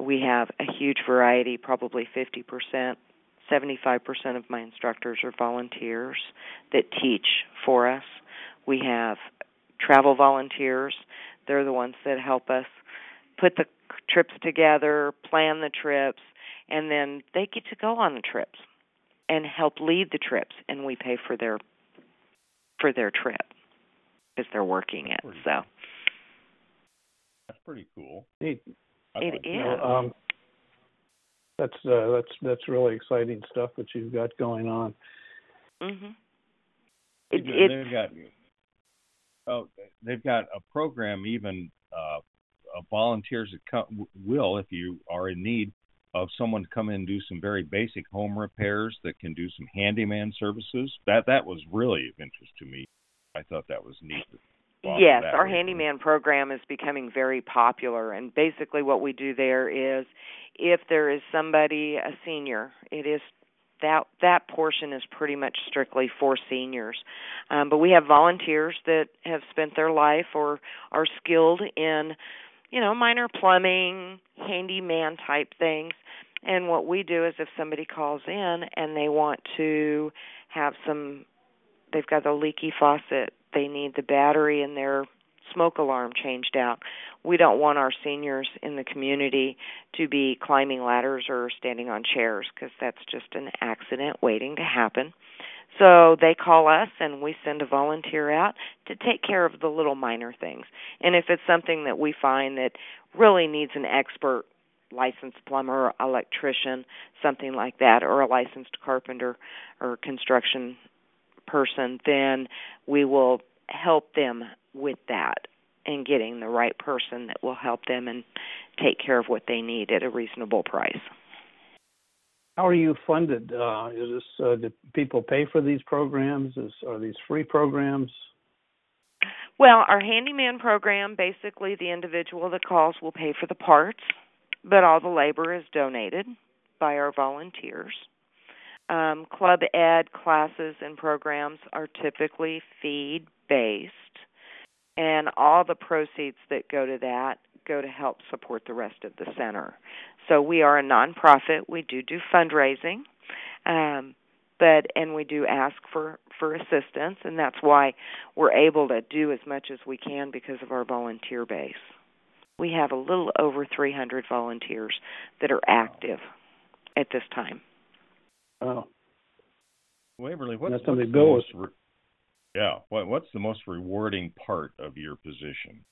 We 0.00 0.20
have 0.20 0.50
a 0.60 0.64
huge 0.78 0.98
variety, 1.04 1.56
probably 1.56 2.08
50%, 2.16 2.94
75% 3.50 4.00
of 4.36 4.48
my 4.48 4.60
instructors 4.60 5.18
are 5.24 5.32
volunteers 5.36 6.18
that 6.72 6.84
teach 7.02 7.26
for 7.64 7.88
us. 7.90 8.04
We 8.66 8.80
have 8.84 9.16
travel 9.80 10.14
volunteers. 10.14 10.94
They're 11.46 11.64
the 11.64 11.72
ones 11.72 11.94
that 12.04 12.20
help 12.20 12.50
us 12.50 12.66
put 13.38 13.56
the 13.56 13.64
trips 14.08 14.34
together, 14.42 15.12
plan 15.28 15.60
the 15.60 15.70
trips, 15.70 16.20
and 16.68 16.90
then 16.90 17.22
they 17.34 17.48
get 17.52 17.64
to 17.70 17.76
go 17.76 17.96
on 17.98 18.14
the 18.14 18.20
trips 18.20 18.58
and 19.28 19.44
help 19.46 19.74
lead 19.80 20.08
the 20.12 20.18
trips 20.18 20.54
and 20.68 20.84
we 20.84 20.96
pay 20.96 21.16
for 21.26 21.36
their 21.36 21.58
for 22.80 22.92
their 22.92 23.10
trip 23.10 23.40
because 24.34 24.50
they're 24.52 24.64
working 24.64 25.08
it. 25.08 25.20
So 25.44 25.62
that's 27.46 27.58
pretty 27.64 27.86
cool. 27.94 28.26
Neat. 28.40 28.62
It 29.16 29.34
is. 29.34 29.40
You 29.44 29.64
know, 29.64 29.82
um, 29.82 30.14
that's 31.60 31.86
uh, 31.86 32.10
that's 32.12 32.32
that's 32.42 32.68
really 32.68 32.94
exciting 32.94 33.42
stuff 33.50 33.70
that 33.76 33.86
you've 33.94 34.12
got 34.12 34.30
going 34.38 34.68
on. 34.68 34.94
Mhm. 35.82 36.14
It, 37.30 37.44
they've 37.46 37.92
got 37.92 38.10
oh 39.46 39.68
they've 40.02 40.22
got 40.22 40.44
a 40.54 40.60
program 40.72 41.26
even 41.26 41.70
uh, 41.92 42.18
of 42.76 42.84
volunteers 42.90 43.50
that 43.52 43.60
come, 43.70 44.06
will 44.24 44.58
if 44.58 44.66
you 44.70 44.98
are 45.10 45.28
in 45.28 45.42
need 45.42 45.72
of 46.14 46.28
someone 46.36 46.62
to 46.62 46.68
come 46.74 46.88
in 46.88 46.96
and 46.96 47.06
do 47.06 47.20
some 47.28 47.40
very 47.40 47.62
basic 47.62 48.04
home 48.08 48.36
repairs 48.36 48.98
that 49.04 49.18
can 49.20 49.32
do 49.34 49.48
some 49.50 49.66
handyman 49.74 50.32
services. 50.38 50.92
That 51.06 51.24
that 51.26 51.44
was 51.44 51.60
really 51.70 52.08
of 52.08 52.14
interest 52.18 52.52
to 52.58 52.64
me. 52.64 52.88
I 53.36 53.42
thought 53.42 53.66
that 53.68 53.84
was 53.84 53.96
neat. 54.02 54.24
Yes, 54.82 55.24
our 55.34 55.46
handyman 55.46 55.98
program 55.98 56.50
is 56.50 56.60
becoming 56.66 57.10
very 57.12 57.42
popular, 57.42 58.12
and 58.12 58.34
basically 58.34 58.82
what 58.82 59.02
we 59.02 59.12
do 59.12 59.34
there 59.34 59.68
is, 59.68 60.06
if 60.60 60.80
there 60.88 61.10
is 61.10 61.20
somebody 61.32 61.96
a 61.96 62.16
senior, 62.24 62.72
it 62.90 63.06
is 63.06 63.20
that 63.82 64.06
that 64.20 64.46
portion 64.46 64.92
is 64.92 65.02
pretty 65.10 65.36
much 65.36 65.56
strictly 65.66 66.10
for 66.20 66.36
seniors. 66.50 66.98
Um, 67.48 67.70
but 67.70 67.78
we 67.78 67.90
have 67.92 68.04
volunteers 68.06 68.76
that 68.84 69.06
have 69.24 69.40
spent 69.50 69.74
their 69.74 69.90
life 69.90 70.26
or 70.34 70.60
are 70.92 71.06
skilled 71.16 71.62
in, 71.76 72.14
you 72.70 72.80
know, 72.80 72.94
minor 72.94 73.26
plumbing, 73.28 74.20
handyman 74.36 75.16
type 75.26 75.48
things. 75.58 75.94
And 76.42 76.68
what 76.68 76.86
we 76.86 77.02
do 77.02 77.26
is 77.26 77.34
if 77.38 77.48
somebody 77.56 77.86
calls 77.86 78.22
in 78.26 78.64
and 78.76 78.96
they 78.96 79.08
want 79.08 79.40
to 79.56 80.12
have 80.48 80.74
some 80.86 81.24
they've 81.92 82.06
got 82.06 82.24
a 82.26 82.34
leaky 82.34 82.72
faucet, 82.78 83.32
they 83.52 83.66
need 83.66 83.94
the 83.96 84.02
battery 84.02 84.62
in 84.62 84.74
their 84.74 85.06
smoke 85.52 85.78
alarm 85.78 86.12
changed 86.22 86.56
out. 86.56 86.80
We 87.24 87.36
don't 87.36 87.58
want 87.58 87.78
our 87.78 87.92
seniors 88.04 88.48
in 88.62 88.76
the 88.76 88.84
community 88.84 89.56
to 89.96 90.08
be 90.08 90.38
climbing 90.40 90.82
ladders 90.82 91.26
or 91.28 91.50
standing 91.58 91.88
on 91.88 92.02
chairs 92.14 92.46
because 92.54 92.70
that's 92.80 92.98
just 93.10 93.34
an 93.34 93.50
accident 93.60 94.16
waiting 94.22 94.56
to 94.56 94.62
happen. 94.62 95.12
So 95.78 96.16
they 96.20 96.34
call 96.34 96.68
us 96.68 96.88
and 96.98 97.22
we 97.22 97.36
send 97.44 97.62
a 97.62 97.66
volunteer 97.66 98.30
out 98.30 98.54
to 98.86 98.96
take 98.96 99.22
care 99.22 99.46
of 99.46 99.60
the 99.60 99.68
little 99.68 99.94
minor 99.94 100.34
things. 100.38 100.66
And 101.00 101.14
if 101.14 101.26
it's 101.28 101.42
something 101.46 101.84
that 101.84 101.98
we 101.98 102.14
find 102.20 102.58
that 102.58 102.72
really 103.16 103.46
needs 103.46 103.72
an 103.74 103.84
expert 103.84 104.44
licensed 104.92 105.38
plumber, 105.46 105.92
electrician, 106.00 106.84
something 107.22 107.52
like 107.54 107.78
that, 107.78 108.02
or 108.02 108.20
a 108.20 108.26
licensed 108.26 108.76
carpenter 108.84 109.36
or 109.80 109.96
construction 109.96 110.76
person, 111.46 112.00
then 112.04 112.48
we 112.86 113.04
will 113.04 113.40
help 113.68 114.14
them 114.14 114.44
with 114.74 114.98
that 115.08 115.46
and 115.86 116.06
getting 116.06 116.40
the 116.40 116.48
right 116.48 116.76
person 116.78 117.26
that 117.28 117.42
will 117.42 117.54
help 117.54 117.86
them 117.86 118.06
and 118.08 118.22
take 118.82 118.98
care 119.04 119.18
of 119.18 119.26
what 119.26 119.44
they 119.48 119.60
need 119.60 119.90
at 119.90 120.02
a 120.02 120.10
reasonable 120.10 120.62
price. 120.62 121.00
How 122.56 122.66
are 122.66 122.74
you 122.74 122.94
funded? 123.06 123.52
Uh, 123.52 123.88
is 123.94 124.10
this 124.12 124.46
uh, 124.46 124.56
do 124.56 124.70
people 124.92 125.22
pay 125.22 125.46
for 125.50 125.62
these 125.62 125.80
programs? 125.86 126.56
Is 126.56 126.72
are 126.86 126.98
these 126.98 127.14
free 127.26 127.44
programs? 127.44 128.10
Well, 129.58 129.84
our 129.88 130.00
handyman 130.00 130.58
program, 130.58 131.16
basically 131.16 131.74
the 131.74 131.90
individual 131.90 132.50
that 132.50 132.64
calls 132.64 132.96
will 133.02 133.12
pay 133.12 133.34
for 133.38 133.46
the 133.46 133.54
parts, 133.54 134.00
but 134.64 134.84
all 134.84 135.00
the 135.00 135.08
labor 135.08 135.54
is 135.54 135.64
donated 135.72 136.26
by 136.78 136.96
our 136.96 137.12
volunteers. 137.12 137.94
Um, 138.88 139.26
club 139.30 139.60
ed 139.72 140.12
classes 140.12 140.74
and 140.80 140.96
programs 140.96 141.58
are 141.72 141.86
typically 141.86 142.62
feed 142.82 143.26
based, 143.48 143.92
and 144.96 145.28
all 145.36 145.64
the 145.64 145.74
proceeds 145.74 146.36
that 146.50 146.68
go 146.68 146.86
to 146.86 146.98
that 147.00 147.38
go 147.66 147.80
to 147.80 147.88
help 147.88 148.18
support 148.30 148.62
the 148.66 148.74
rest 148.74 149.04
of 149.04 149.12
the 149.16 149.26
center. 149.36 149.74
So 150.28 150.42
we 150.42 150.62
are 150.62 150.78
a 150.78 150.82
nonprofit. 150.82 151.68
We 151.68 151.82
do 151.82 152.02
do 152.02 152.18
fundraising, 152.32 153.02
um, 153.66 154.14
but 154.58 154.86
and 154.96 155.14
we 155.14 155.24
do 155.24 155.46
ask 155.46 155.76
for 155.92 156.18
for 156.38 156.54
assistance, 156.54 157.18
and 157.24 157.38
that's 157.38 157.56
why 157.60 157.94
we're 158.34 158.52
able 158.52 158.88
to 158.88 159.00
do 159.02 159.32
as 159.32 159.40
much 159.46 159.68
as 159.72 159.78
we 159.86 159.96
can 159.96 160.30
because 160.30 160.56
of 160.62 160.72
our 160.72 160.84
volunteer 160.84 161.46
base. 161.46 161.74
We 162.58 162.72
have 162.72 162.92
a 162.92 162.96
little 162.96 163.30
over 163.38 163.66
300 163.74 164.24
volunteers 164.28 164.94
that 165.40 165.50
are 165.50 165.62
active 165.66 166.18
at 166.96 167.06
this 167.12 167.22
time. 167.34 167.60
Oh. 168.60 168.86
Waverly, 170.18 170.56
what's, 170.56 170.72
That's 170.72 170.80
what's 170.80 170.86
something 170.86 171.06
the 171.06 171.12
Bill 171.12 171.36
most 171.36 171.46
re- 171.54 171.68
yeah, 172.54 172.78
what 172.88 173.06
what's 173.06 173.28
the 173.32 173.40
most 173.40 173.60
rewarding 173.66 174.32
part 174.46 174.72
of 174.78 174.96
your 174.96 175.16
position? 175.16 175.84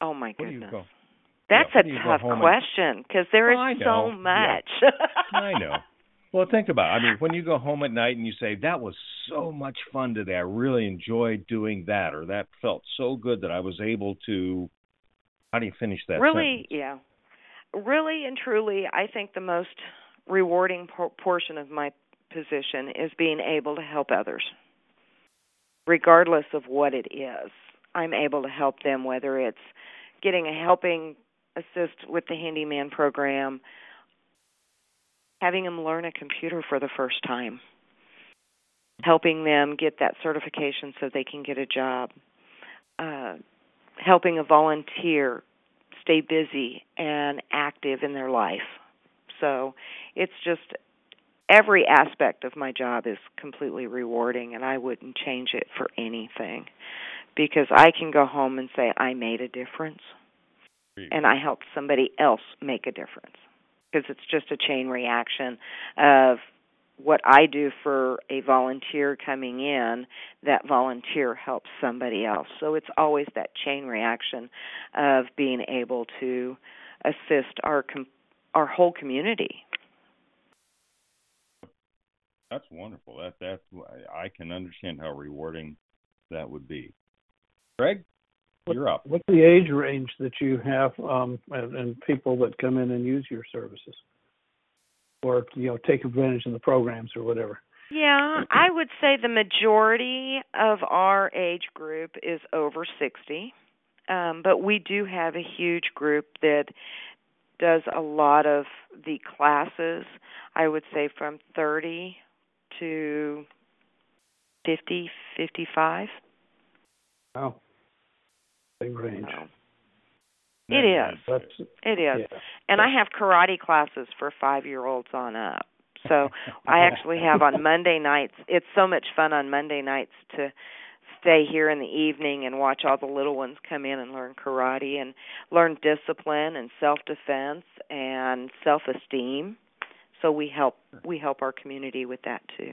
Oh 0.00 0.14
my 0.14 0.34
What 0.36 0.46
do 0.46 0.52
you 0.52 0.60
goodness. 0.60 0.70
go? 0.70 0.84
That's 1.48 1.70
yeah, 1.74 1.80
a 1.80 1.82
what 1.82 1.84
do 1.84 1.90
you 1.90 1.98
go 2.04 2.10
tough 2.10 2.40
question 2.40 3.04
because 3.06 3.26
there 3.32 3.50
is 3.50 3.56
Well, 3.56 3.74
so 3.78 3.84
know. 3.84 4.12
Yeah. 4.22 4.60
much. 4.60 4.92
I 5.32 5.58
know. 5.58 5.76
Well, 6.32 6.46
think 6.50 6.68
about. 6.68 6.90
It. 6.90 7.00
I 7.00 7.02
mean, 7.02 7.16
when 7.20 7.32
you 7.32 7.42
go 7.42 7.56
home 7.58 7.82
at 7.84 7.90
night 7.90 8.16
and 8.16 8.26
you 8.26 8.34
say 8.38 8.54
that 8.56 8.80
was 8.80 8.94
so 9.30 9.50
much 9.50 9.78
fun 9.92 10.12
today, 10.14 10.34
I 10.34 10.40
really 10.40 10.86
enjoyed 10.86 11.46
doing 11.46 11.84
that, 11.86 12.14
or 12.14 12.26
that 12.26 12.48
felt 12.60 12.82
so 12.98 13.16
good 13.16 13.40
that 13.40 13.50
I 13.50 13.60
was 13.60 13.80
able 13.82 14.16
to. 14.26 14.68
How 15.52 15.58
do 15.58 15.64
you 15.66 15.72
finish 15.80 16.00
that? 16.08 16.20
really, 16.20 16.66
sentence? 16.66 16.66
yeah. 16.70 16.98
Really 17.72 18.24
and 18.26 18.36
truly, 18.36 18.84
I 18.92 19.06
think 19.12 19.32
the 19.32 19.40
most 19.40 19.68
rewarding 20.26 20.86
por- 20.94 21.10
portion 21.22 21.56
of 21.56 21.70
my 21.70 21.90
position 22.32 22.90
is 22.94 23.10
being 23.18 23.40
able 23.40 23.76
to 23.76 23.82
help 23.82 24.10
others, 24.10 24.44
regardless 25.86 26.44
of 26.52 26.64
what 26.66 26.94
it 26.94 27.06
is. 27.10 27.50
I'm 27.94 28.14
able 28.14 28.42
to 28.42 28.48
help 28.48 28.82
them, 28.82 29.04
whether 29.04 29.38
it's 29.38 29.56
getting 30.22 30.46
a 30.46 30.52
helping 30.52 31.16
assist 31.56 32.08
with 32.08 32.24
the 32.28 32.34
handyman 32.34 32.90
program, 32.90 33.60
having 35.40 35.64
them 35.64 35.82
learn 35.82 36.04
a 36.04 36.12
computer 36.12 36.62
for 36.68 36.78
the 36.78 36.88
first 36.96 37.16
time, 37.26 37.60
helping 39.02 39.44
them 39.44 39.76
get 39.76 39.98
that 40.00 40.14
certification 40.22 40.94
so 41.00 41.10
they 41.12 41.24
can 41.24 41.42
get 41.42 41.58
a 41.58 41.66
job, 41.66 42.10
uh, 42.98 43.34
helping 43.96 44.38
a 44.38 44.44
volunteer 44.44 45.42
stay 46.02 46.20
busy 46.20 46.84
and 46.96 47.42
active 47.52 48.00
in 48.02 48.14
their 48.14 48.30
life. 48.30 48.60
So 49.40 49.74
it's 50.16 50.32
just 50.44 50.72
every 51.48 51.86
aspect 51.86 52.44
of 52.44 52.56
my 52.56 52.72
job 52.72 53.06
is 53.06 53.18
completely 53.36 53.86
rewarding, 53.86 54.54
and 54.54 54.64
I 54.64 54.78
wouldn't 54.78 55.16
change 55.16 55.50
it 55.54 55.66
for 55.76 55.88
anything 55.96 56.66
because 57.36 57.66
I 57.70 57.90
can 57.90 58.10
go 58.10 58.26
home 58.26 58.58
and 58.58 58.68
say, 58.74 58.92
I 58.96 59.14
made 59.14 59.40
a 59.40 59.48
difference 59.48 60.00
and 61.12 61.26
I 61.26 61.36
helped 61.40 61.64
somebody 61.74 62.10
else 62.18 62.40
make 62.60 62.86
a 62.86 62.92
difference 62.92 63.36
because 63.92 64.04
it's 64.08 64.20
just 64.30 64.50
a 64.50 64.56
chain 64.56 64.88
reaction 64.88 65.58
of 65.96 66.38
what 67.02 67.20
I 67.24 67.46
do 67.46 67.70
for 67.82 68.18
a 68.28 68.40
volunteer 68.40 69.16
coming 69.24 69.60
in, 69.60 70.06
that 70.44 70.66
volunteer 70.66 71.34
helps 71.34 71.70
somebody 71.80 72.26
else. 72.26 72.48
So 72.58 72.74
it's 72.74 72.88
always 72.96 73.26
that 73.36 73.50
chain 73.64 73.86
reaction 73.86 74.50
of 74.96 75.26
being 75.36 75.64
able 75.68 76.06
to 76.20 76.56
assist 77.04 77.60
our 77.62 77.84
com- 77.84 78.08
our 78.54 78.66
whole 78.66 78.92
community. 78.92 79.62
That's 82.50 82.64
wonderful. 82.70 83.18
That 83.18 83.34
that 83.40 83.60
I 84.12 84.28
can 84.34 84.52
understand 84.52 85.00
how 85.00 85.12
rewarding 85.12 85.76
that 86.30 86.48
would 86.48 86.66
be. 86.66 86.92
Craig, 87.78 88.04
you're 88.66 88.88
up. 88.88 89.06
What's 89.06 89.24
the 89.28 89.42
age 89.42 89.70
range 89.70 90.10
that 90.18 90.32
you 90.40 90.58
have 90.64 90.92
um, 90.98 91.38
and, 91.50 91.76
and 91.76 92.00
people 92.06 92.38
that 92.38 92.58
come 92.58 92.78
in 92.78 92.90
and 92.90 93.04
use 93.04 93.26
your 93.30 93.42
services, 93.52 93.94
or 95.22 95.44
you 95.54 95.68
know 95.68 95.78
take 95.86 96.04
advantage 96.04 96.46
of 96.46 96.52
the 96.52 96.58
programs 96.58 97.10
or 97.16 97.22
whatever? 97.22 97.60
Yeah, 97.90 98.44
I 98.50 98.70
would 98.70 98.88
say 99.00 99.16
the 99.20 99.28
majority 99.28 100.40
of 100.52 100.80
our 100.88 101.30
age 101.34 101.68
group 101.72 102.12
is 102.22 102.40
over 102.52 102.86
60. 102.98 103.54
Um, 104.10 104.42
but 104.42 104.58
we 104.62 104.78
do 104.78 105.04
have 105.06 105.36
a 105.36 105.42
huge 105.56 105.90
group 105.94 106.26
that 106.42 106.66
does 107.58 107.82
a 107.94 108.00
lot 108.00 108.46
of 108.46 108.64
the 109.06 109.18
classes. 109.36 110.04
I 110.54 110.68
would 110.68 110.84
say 110.92 111.08
from 111.16 111.38
30 111.54 112.16
to 112.80 113.44
50, 114.66 115.10
55. 115.36 116.08
Oh, 117.34 117.54
big 118.80 118.98
range. 118.98 119.26
So 119.30 119.48
it 120.68 120.84
is. 120.84 121.18
That's 121.26 121.44
It 121.82 121.98
is. 121.98 122.26
yeah. 122.30 122.38
And 122.68 122.80
I 122.80 122.88
have 122.90 123.08
karate 123.18 123.58
classes 123.58 124.06
for 124.18 124.32
5-year-olds 124.42 125.08
on 125.14 125.34
up. 125.34 125.66
So 126.08 126.28
I 126.68 126.80
actually 126.80 127.18
have 127.20 127.42
on 127.42 127.62
Monday 127.62 127.98
nights. 127.98 128.34
It's 128.46 128.66
so 128.74 128.86
much 128.86 129.06
fun 129.16 129.32
on 129.32 129.50
Monday 129.50 129.80
nights 129.80 130.12
to 130.36 130.52
stay 131.20 131.44
here 131.50 131.70
in 131.70 131.80
the 131.80 131.86
evening 131.86 132.46
and 132.46 132.58
watch 132.58 132.82
all 132.84 132.96
the 132.98 133.06
little 133.06 133.34
ones 133.34 133.56
come 133.68 133.84
in 133.84 133.98
and 133.98 134.12
learn 134.12 134.34
karate 134.34 135.00
and 135.00 135.14
learn 135.50 135.76
discipline 135.82 136.56
and 136.56 136.70
self-defense 136.80 137.64
and 137.90 138.50
self-esteem. 138.62 139.56
So 140.22 140.32
we 140.32 140.50
help 140.54 140.76
we 141.04 141.18
help 141.18 141.42
our 141.42 141.52
community 141.52 142.06
with 142.06 142.20
that 142.24 142.42
too. 142.56 142.72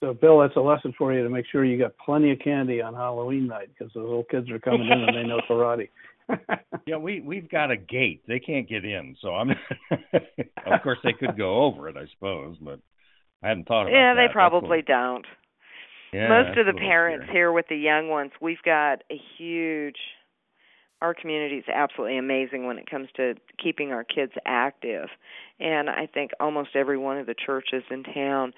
So, 0.00 0.12
Bill, 0.12 0.40
that's 0.40 0.56
a 0.56 0.60
lesson 0.60 0.92
for 0.98 1.14
you 1.14 1.22
to 1.22 1.30
make 1.30 1.46
sure 1.50 1.64
you 1.64 1.78
got 1.78 1.92
plenty 2.04 2.30
of 2.30 2.38
candy 2.40 2.82
on 2.82 2.94
Halloween 2.94 3.46
night 3.46 3.68
because 3.68 3.92
those 3.94 4.02
little 4.04 4.24
kids 4.24 4.50
are 4.50 4.58
coming 4.58 4.86
in 4.86 4.92
and 5.08 5.16
they 5.16 5.22
know 5.22 5.40
karate. 5.48 5.88
Yeah, 6.86 6.96
we 6.98 7.20
we've 7.20 7.48
got 7.48 7.70
a 7.70 7.76
gate. 7.76 8.22
They 8.28 8.38
can't 8.38 8.68
get 8.68 8.84
in, 8.84 9.16
so 9.22 9.28
I'm. 9.34 9.50
of 10.12 10.82
course, 10.82 10.98
they 11.02 11.14
could 11.14 11.38
go 11.38 11.64
over 11.64 11.88
it, 11.88 11.96
I 11.96 12.04
suppose, 12.14 12.56
but 12.60 12.78
I 13.42 13.48
hadn't 13.48 13.66
thought 13.66 13.82
about 13.82 13.92
it. 13.94 13.96
Yeah, 13.96 14.14
that. 14.14 14.26
they 14.28 14.32
probably 14.32 14.78
what- 14.78 14.86
don't. 14.86 15.26
yeah, 16.12 16.28
Most 16.28 16.58
of 16.58 16.66
the 16.66 16.78
parents 16.78 17.24
scary. 17.24 17.34
here 17.38 17.52
with 17.52 17.66
the 17.68 17.76
young 17.76 18.08
ones, 18.08 18.32
we've 18.40 18.60
got 18.64 19.02
a 19.10 19.18
huge 19.38 19.96
our 21.04 21.12
community 21.14 21.56
is 21.56 21.64
absolutely 21.72 22.16
amazing 22.16 22.66
when 22.66 22.78
it 22.78 22.88
comes 22.90 23.08
to 23.16 23.34
keeping 23.62 23.92
our 23.92 24.04
kids 24.04 24.32
active. 24.46 25.08
And 25.60 25.90
I 25.90 26.08
think 26.12 26.30
almost 26.40 26.70
every 26.74 26.96
one 26.96 27.18
of 27.18 27.26
the 27.26 27.34
churches 27.34 27.82
in 27.90 28.02
town, 28.04 28.54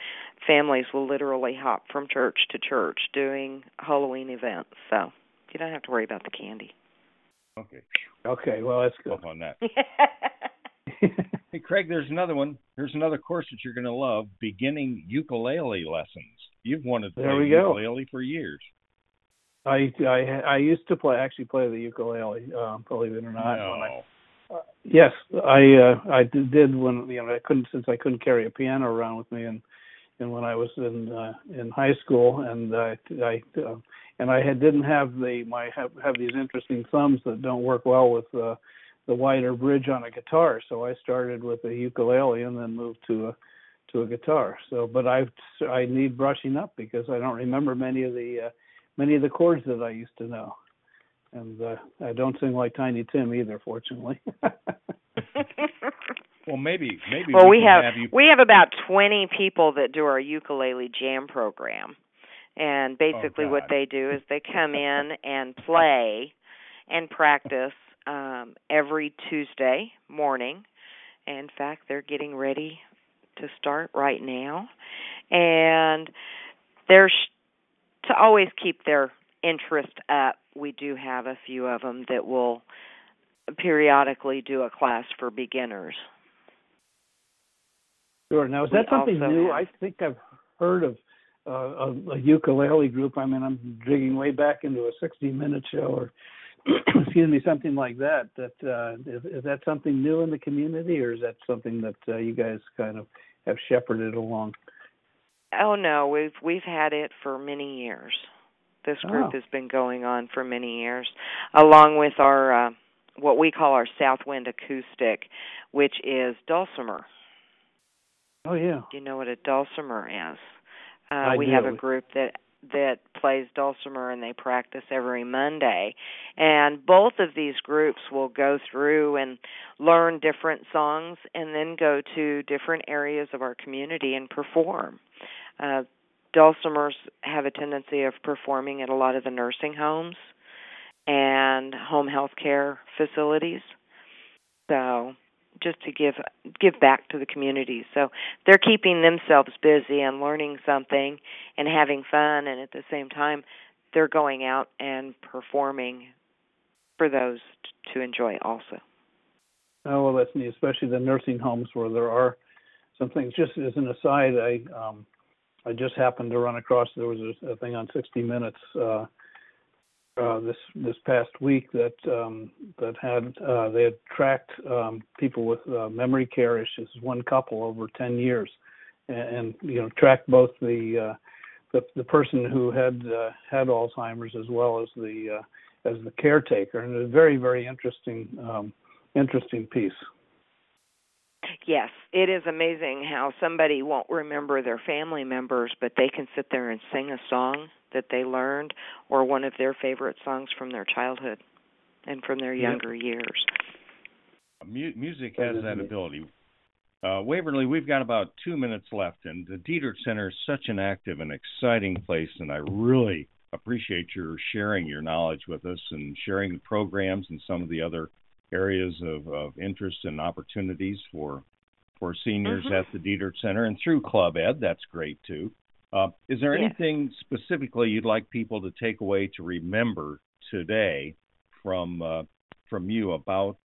families 0.47 0.85
will 0.95 1.09
literally 1.09 1.57
hop 1.61 1.83
from 1.91 2.07
church 2.09 2.39
to 2.53 2.59
church 2.59 2.99
doing 3.13 3.65
Halloween 3.81 4.31
events. 4.31 4.71
So 4.91 5.13
you 5.53 5.59
don't 5.59 5.73
have 5.73 5.83
to 5.83 5.91
worry 5.91 6.05
about 6.05 6.23
the 6.23 6.31
candy. 6.31 6.71
Okay. 7.59 7.81
Okay, 8.25 8.63
well 8.63 8.83
that's 8.83 8.95
good. 9.03 9.15
Off 9.15 9.25
on 9.25 9.41
that. 9.41 9.57
hey, 11.51 11.59
Craig, 11.65 11.89
there's 11.89 12.11
another 12.11 12.35
one. 12.37 12.59
Here's 12.77 12.95
another 12.95 13.19
course 13.19 13.47
that 13.51 13.59
you're 13.65 13.75
going 13.75 13.85
to 13.85 13.93
love: 13.93 14.27
beginning 14.41 15.05
ukulele 15.09 15.85
lessons. 15.85 16.37
You've 16.63 16.85
wanted 16.85 17.15
to 17.17 17.23
There 17.23 17.31
play 17.31 17.45
we 17.45 17.51
go. 17.51 17.77
ukulele 17.77 18.07
for 18.11 18.21
years. 18.23 18.61
I 19.67 19.93
I 20.01 20.43
I 20.47 20.57
used 20.59 20.87
to 20.89 20.97
play 20.97 21.17
actually 21.17 21.47
play 21.47 21.69
the 21.69 21.79
ukulele, 21.79 22.53
um, 22.55 22.85
believe 22.89 23.13
it 23.13 23.25
or 23.25 23.33
not. 23.33 23.57
no. 23.57 24.05
I, 24.51 24.59
yes, 24.85 25.13
I 25.45 25.75
uh, 25.75 26.13
I 26.13 26.23
did 26.23 26.51
did 26.51 26.75
when 26.75 27.09
you 27.09 27.25
know 27.25 27.35
I 27.35 27.41
couldn't 27.45 27.67
since 27.73 27.85
I 27.89 27.97
couldn't 27.97 28.25
carry 28.25 28.47
a 28.47 28.51
piano 28.51 28.87
around 28.87 29.17
with 29.17 29.31
me 29.33 29.45
and 29.45 29.61
and 30.21 30.33
when 30.33 30.45
I 30.45 30.55
was 30.55 30.71
in 30.77 31.13
uh, 31.13 31.33
in 31.53 31.71
high 31.71 31.95
school 32.05 32.41
and 32.41 32.75
I 32.75 32.99
I 33.23 33.43
uh, 33.59 33.77
and 34.19 34.31
I 34.31 34.43
had 34.43 34.61
didn't 34.61 34.85
have 34.85 35.15
the 35.15 35.45
my 35.47 35.71
have, 35.75 35.91
have 36.03 36.15
these 36.19 36.35
interesting 36.35 36.85
thumbs 36.91 37.21
that 37.25 37.43
don't 37.43 37.63
work 37.63 37.85
well 37.85 38.11
with 38.11 38.33
uh, 38.35 38.55
the 39.07 39.15
wider 39.15 39.55
bridge 39.55 39.89
on 39.89 40.05
a 40.05 40.11
guitar. 40.11 40.61
So 40.69 40.85
I 40.85 40.95
started 41.03 41.43
with 41.43 41.65
a 41.65 41.75
ukulele 41.75 42.43
and 42.43 42.57
then 42.57 42.77
moved 42.77 42.99
to 43.09 43.29
a 43.29 43.37
to 43.93 44.03
a 44.03 44.07
guitar. 44.07 44.59
So, 44.71 44.87
but 44.87 45.07
I 45.07 45.27
I 45.69 45.87
need 45.87 46.17
brushing 46.17 46.57
up 46.57 46.73
because 46.77 47.09
I 47.09 47.19
don't 47.19 47.37
remember 47.37 47.75
many 47.75 48.03
of 48.05 48.15
the 48.15 48.47
uh, 48.47 48.51
many 48.97 49.15
of 49.15 49.23
the 49.23 49.29
chords 49.29 49.63
that 49.67 49.83
I 49.83 49.91
used 49.91 50.17
to 50.19 50.25
know, 50.25 50.55
and 51.33 51.61
uh, 51.61 51.77
I 52.05 52.13
don't 52.13 52.39
sing 52.41 52.53
like 52.53 52.75
Tiny 52.75 53.05
Tim 53.13 53.35
either, 53.35 53.61
fortunately. 53.65 54.21
Well, 56.47 56.57
maybe 56.57 57.01
maybe 57.11 57.35
well, 57.35 57.49
we 57.49 57.59
can 57.59 57.67
have, 57.67 57.85
have 57.85 57.97
you. 57.97 58.09
we 58.13 58.27
have 58.31 58.39
about 58.39 58.69
20 58.87 59.29
people 59.37 59.73
that 59.73 59.91
do 59.93 60.05
our 60.05 60.21
ukulele 60.21 60.89
jam 60.99 61.27
program. 61.27 61.97
And 62.57 62.97
basically 62.97 63.47
what 63.47 63.65
they 63.69 63.87
do 63.91 64.13
is 64.13 64.23
they 64.29 64.41
come 64.41 64.75
in 64.75 65.13
and 65.25 65.55
play 65.57 66.33
and 66.89 67.11
practice 67.11 67.73
um 68.07 68.55
every 68.71 69.13
Tuesday 69.29 69.93
morning. 70.09 70.65
In 71.27 71.49
fact, 71.59 71.83
they're 71.89 72.03
getting 72.03 72.37
ready 72.37 72.79
to 73.39 73.49
start 73.59 73.91
right 73.93 74.23
now. 74.23 74.69
And 75.33 76.09
they're 76.89 77.09
sh- 77.09 77.33
to 78.09 78.15
always 78.17 78.49
keep 78.63 78.85
their 78.85 79.13
interest 79.43 79.93
up. 80.09 80.37
We 80.55 80.73
do 80.73 80.97
have 80.97 81.27
a 81.27 81.39
few 81.47 81.67
of 81.67 81.83
them 81.83 82.05
that 82.09 82.27
will 82.27 82.63
periodically 83.59 84.43
do 84.43 84.63
a 84.63 84.71
class 84.71 85.05
for 85.19 85.31
beginners. 85.31 85.95
Sure. 88.33 88.49
Now, 88.49 88.65
is 88.65 88.71
We 88.73 88.79
that 88.79 88.87
something 88.91 89.19
new? 89.21 89.47
have- 89.47 89.53
I 89.53 89.65
think 89.81 90.03
I've 90.03 90.17
heard 90.59 90.83
of 90.83 90.97
uh, 91.47 91.51
a, 91.51 91.93
a 92.15 92.19
ukulele 92.19 92.89
group. 92.89 93.17
I 93.17 93.25
mean, 93.27 93.43
I'm 93.43 93.79
digging 93.87 94.17
way 94.17 94.33
back 94.33 94.65
into 94.65 94.81
a 94.83 94.91
60 94.99 95.31
minute 95.31 95.63
show 95.71 95.79
or, 95.87 96.13
excuse 96.97 97.31
me, 97.31 97.41
something 97.45 97.77
like 97.77 97.99
that. 97.99 98.29
That 98.37 98.53
uh, 98.69 98.95
is, 99.09 99.25
is 99.27 99.45
that 99.45 99.61
something 99.65 100.03
new 100.03 100.23
in 100.23 100.31
the 100.31 100.39
community, 100.41 100.99
or 101.01 101.13
is 101.13 101.21
that 101.21 101.37
something 101.47 101.81
that 101.83 101.95
uh, 102.09 102.17
you 102.17 102.35
guys 102.35 102.59
kind 102.77 102.99
of 102.99 103.07
have 103.47 103.57
shepherded 103.69 104.15
along? 104.15 104.55
Oh 105.61 105.75
no, 105.75 106.09
we've 106.09 106.33
we've 106.43 106.63
had 106.65 106.93
it 106.93 107.11
for 107.23 107.39
many 107.39 107.83
years. 107.85 108.13
This 108.85 108.99
group 109.01 109.27
Oh. 109.29 109.31
has 109.33 109.43
been 109.51 109.69
going 109.69 110.05
on 110.05 110.29
for 110.33 110.45
many 110.45 110.81
years, 110.81 111.09
along 111.55 111.97
with 111.99 112.15
our 112.19 112.67
uh, 112.67 112.71
what 113.19 113.39
we 113.39 113.51
call 113.51 113.73
our 113.73 113.87
Southwind 113.99 114.47
acoustic, 114.47 115.29
which 115.73 115.95
is 116.05 116.37
dulcimer. 116.47 117.05
Oh 118.45 118.55
yeah. 118.55 118.83
Do 118.91 118.97
you 118.97 119.03
know 119.03 119.17
what 119.17 119.29
a 119.29 119.37
dulcimer 119.37 120.09
is? 120.09 120.39
Uh, 121.11 121.15
I 121.15 121.37
we 121.37 121.49
have 121.49 121.65
a 121.65 121.73
group 121.73 122.05
that 122.15 122.35
that 122.73 122.99
plays 123.21 123.47
dulcimer 123.55 124.11
and 124.11 124.23
they 124.23 124.33
practice 124.33 124.83
every 124.91 125.25
Monday. 125.25 125.95
And 126.37 126.85
both 126.85 127.15
of 127.19 127.31
these 127.37 127.55
groups 127.63 128.01
will 128.11 128.29
go 128.29 128.59
through 128.71 129.17
and 129.17 129.39
learn 129.79 130.19
different 130.21 130.63
songs 130.73 131.19
and 131.35 131.55
then 131.55 131.77
go 131.79 132.01
to 132.15 132.43
different 132.45 132.85
areas 132.89 133.29
of 133.33 133.43
our 133.43 133.55
community 133.55 134.15
and 134.15 134.29
perform. 134.29 134.99
Uh 135.59 135.83
dulcimers 136.37 136.93
have 137.23 137.47
a 137.47 137.51
tendency 137.51 138.03
of 138.03 138.15
performing 138.23 138.83
at 138.83 138.89
a 138.89 138.95
lot 138.95 139.17
of 139.17 139.25
the 139.25 139.31
nursing 139.31 139.75
homes 139.75 140.17
and 141.07 141.75
home 141.75 142.09
health 142.09 142.33
care 142.41 142.79
facilities. 142.97 143.63
So 144.69 145.15
just 145.63 145.81
to 145.83 145.93
give 145.93 146.15
give 146.61 146.79
back 146.81 147.09
to 147.09 147.19
the 147.19 147.27
community. 147.27 147.87
So 147.95 148.11
they're 148.45 148.59
keeping 148.59 149.03
themselves 149.03 149.51
busy 149.63 150.01
and 150.01 150.21
learning 150.21 150.59
something 150.67 151.19
and 151.57 151.69
having 151.69 152.05
fun 152.11 152.47
and 152.47 152.61
at 152.61 152.73
the 152.73 152.83
same 152.91 153.09
time 153.09 153.43
they're 153.95 154.09
going 154.09 154.45
out 154.45 154.69
and 154.79 155.15
performing 155.23 156.09
for 156.99 157.09
those 157.09 157.39
t- 157.63 157.95
to 157.95 158.01
enjoy 158.01 158.37
also. 158.43 158.81
Oh 159.87 160.05
well, 160.05 160.15
that's 160.15 160.35
neat, 160.35 160.49
especially 160.49 160.89
the 160.89 160.99
nursing 160.99 161.39
homes 161.39 161.69
where 161.73 161.89
there 161.89 162.11
are 162.11 162.37
some 162.99 163.09
things. 163.11 163.33
Just 163.35 163.53
as 163.57 163.73
an 163.77 163.89
aside, 163.89 164.35
I 164.35 164.61
um, 164.77 165.07
I 165.67 165.73
just 165.73 165.97
happened 165.97 166.31
to 166.31 166.39
run 166.39 166.57
across 166.57 166.89
there 166.97 167.07
was 167.07 167.19
a, 167.43 167.47
a 167.51 167.57
thing 167.57 167.75
on 167.75 167.89
60 167.93 168.23
Minutes 168.23 168.59
uh, 168.77 169.07
uh, 170.17 170.41
this 170.41 170.57
this 170.75 170.97
past 171.05 171.29
week 171.41 171.71
that 171.73 171.95
um, 172.07 172.51
that 172.79 172.95
had 173.01 173.35
uh, 173.47 173.69
they 173.71 173.83
had 173.83 173.95
tracked 174.15 174.51
um, 174.71 175.03
people 175.19 175.45
with 175.45 175.61
uh, 175.69 175.89
memory 175.89 176.25
care 176.27 176.59
issues, 176.59 176.89
one 177.03 177.21
couple 177.23 177.63
over 177.63 177.87
10 177.99 178.17
years, 178.17 178.49
and, 179.09 179.19
and 179.19 179.55
you 179.61 179.83
know 179.83 179.91
tracked 179.99 180.27
both 180.29 180.51
the 180.63 181.11
uh, 181.11 181.15
the, 181.73 181.85
the 181.97 182.05
person 182.05 182.49
who 182.51 182.71
had 182.71 183.05
uh, 183.07 183.31
had 183.51 183.67
Alzheimer's 183.67 184.35
as 184.39 184.49
well 184.49 184.81
as 184.81 184.89
the 184.97 185.43
as 185.85 185.97
the 186.05 186.13
caretaker, 186.13 186.81
and 186.81 186.97
a 186.97 187.07
very 187.07 187.37
very 187.37 187.67
interesting 187.67 188.29
um, 188.41 188.73
interesting 189.15 189.67
piece. 189.67 189.93
Yes, 191.67 191.89
it 192.13 192.29
is 192.29 192.45
amazing 192.49 193.05
how 193.11 193.33
somebody 193.41 193.83
won't 193.83 194.09
remember 194.09 194.63
their 194.63 194.81
family 194.87 195.25
members, 195.25 195.75
but 195.81 195.93
they 195.97 196.09
can 196.09 196.29
sit 196.37 196.47
there 196.53 196.71
and 196.71 196.81
sing 196.93 197.11
a 197.11 197.19
song 197.29 197.69
that 197.93 198.05
they 198.11 198.25
learned 198.25 198.73
or 199.09 199.25
one 199.25 199.43
of 199.43 199.53
their 199.59 199.75
favorite 199.75 200.17
songs 200.25 200.49
from 200.57 200.71
their 200.71 200.85
childhood 200.85 201.43
and 202.07 202.23
from 202.25 202.39
their 202.39 202.55
Yep. 202.55 202.71
younger 202.71 202.95
years. 202.95 203.45
Mu- 204.65 204.93
music 204.95 205.37
has 205.39 205.61
that 205.63 205.81
ability. 205.81 206.25
Uh, 207.03 207.23
Waverly, 207.25 207.67
we've 207.67 207.87
got 207.87 208.01
about 208.01 208.33
two 208.45 208.57
minutes 208.57 208.87
left, 208.93 209.27
and 209.27 209.45
the 209.47 209.57
Dietert 209.59 209.99
Center 210.05 210.29
is 210.29 210.37
such 210.47 210.69
an 210.69 210.79
active 210.79 211.19
and 211.19 211.33
exciting 211.33 211.97
place, 212.03 212.31
and 212.39 212.53
I 212.53 212.57
really 212.57 213.29
appreciate 213.53 214.15
your 214.15 214.37
sharing 214.53 214.87
your 214.87 215.03
knowledge 215.03 215.47
with 215.49 215.65
us 215.67 215.81
and 215.91 216.17
sharing 216.25 216.53
the 216.53 216.59
programs 216.61 217.27
and 217.31 217.41
some 217.47 217.61
of 217.63 217.69
the 217.69 217.83
other 217.83 218.11
areas 218.53 218.95
of, 219.03 219.27
of 219.29 219.59
interest 219.59 219.99
and 220.05 220.21
opportunities 220.21 220.99
for 221.11 221.43
for 221.99 222.15
seniors 222.15 222.65
Mhm. 222.65 222.81
at 222.81 222.93
the 222.93 222.99
Dietert 222.99 223.37
Center 223.41 223.65
and 223.65 223.79
through 223.79 224.03
Club 224.03 224.37
Ed. 224.37 224.61
That's 224.61 224.85
great 224.87 225.23
too. 225.23 225.53
Uh, 225.93 226.11
is 226.29 226.41
there 226.41 226.57
Yes. 226.57 226.65
anything 226.65 227.11
specifically 227.21 227.91
you'd 227.91 228.05
like 228.05 228.29
people 228.31 228.61
to 228.63 228.71
take 228.73 229.01
away 229.01 229.29
to 229.29 229.43
remember 229.43 230.21
today 230.51 231.17
from 231.63 232.03
uh, 232.03 232.25
from 232.69 232.91
you 232.91 233.13
about 233.13 233.57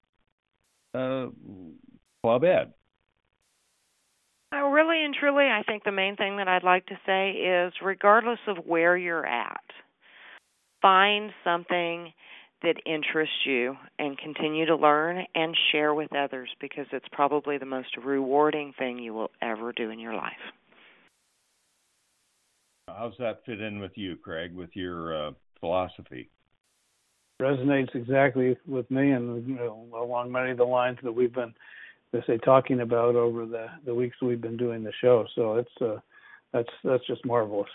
uh, 0.94 1.30
Club 2.22 2.44
Ed? 2.44 2.74
Uh, 4.54 4.66
really 4.66 5.04
and 5.04 5.16
truly, 5.16 5.46
I 5.46 5.64
think 5.64 5.84
the 5.84 5.92
main 5.92 6.16
thing 6.18 6.38
that 6.38 6.48
I'd 6.48 6.64
like 6.64 6.86
to 6.88 7.00
say 7.06 7.32
is 7.32 7.74
regardless 7.82 8.40
of 8.48 8.66
where 8.66 8.98
you're 8.98 9.26
at, 9.26 9.64
find 10.82 11.34
something 11.44 12.14
that 12.64 12.76
interests 12.86 13.46
you 13.46 13.76
and 14.00 14.18
continue 14.18 14.66
to 14.66 14.76
learn 14.76 15.26
and 15.36 15.56
share 15.72 15.94
with 15.94 16.14
others 16.16 16.50
because 16.60 16.86
it's 16.92 17.08
probably 17.12 17.58
the 17.58 17.66
most 17.66 17.98
rewarding 17.98 18.74
thing 18.78 19.00
you 19.00 19.14
will 19.14 19.32
ever 19.42 19.72
do 19.72 19.90
in 19.90 20.00
your 20.00 20.14
life. 20.14 20.34
How's 22.88 23.14
that 23.20 23.42
fit 23.46 23.62
in 23.62 23.80
with 23.80 23.94
you, 23.96 24.18
Craig, 24.18 24.54
with 24.54 24.70
your 24.74 25.28
uh, 25.28 25.32
philosophy? 25.60 26.30
resonates 27.42 27.94
exactly 27.96 28.56
with 28.68 28.90
me 28.92 29.12
and 29.12 29.48
you 29.48 29.56
know, 29.56 29.88
along 29.96 30.32
many 30.32 30.52
of 30.52 30.58
the 30.58 30.64
lines 30.64 30.98
that 31.04 31.12
we've 31.12 31.34
been 31.34 31.54
let's 32.14 32.28
say 32.28 32.38
talking 32.38 32.82
about 32.82 33.16
over 33.16 33.46
the 33.46 33.66
the 33.86 33.94
weeks 33.94 34.16
we've 34.22 34.42
been 34.42 34.58
doing 34.58 34.84
the 34.84 34.94
show 35.02 35.26
so 35.34 35.56
it's 35.56 35.72
uh 35.82 35.98
that's 36.54 36.70
that's 36.84 37.06
just 37.08 37.26
marvelous 37.26 37.70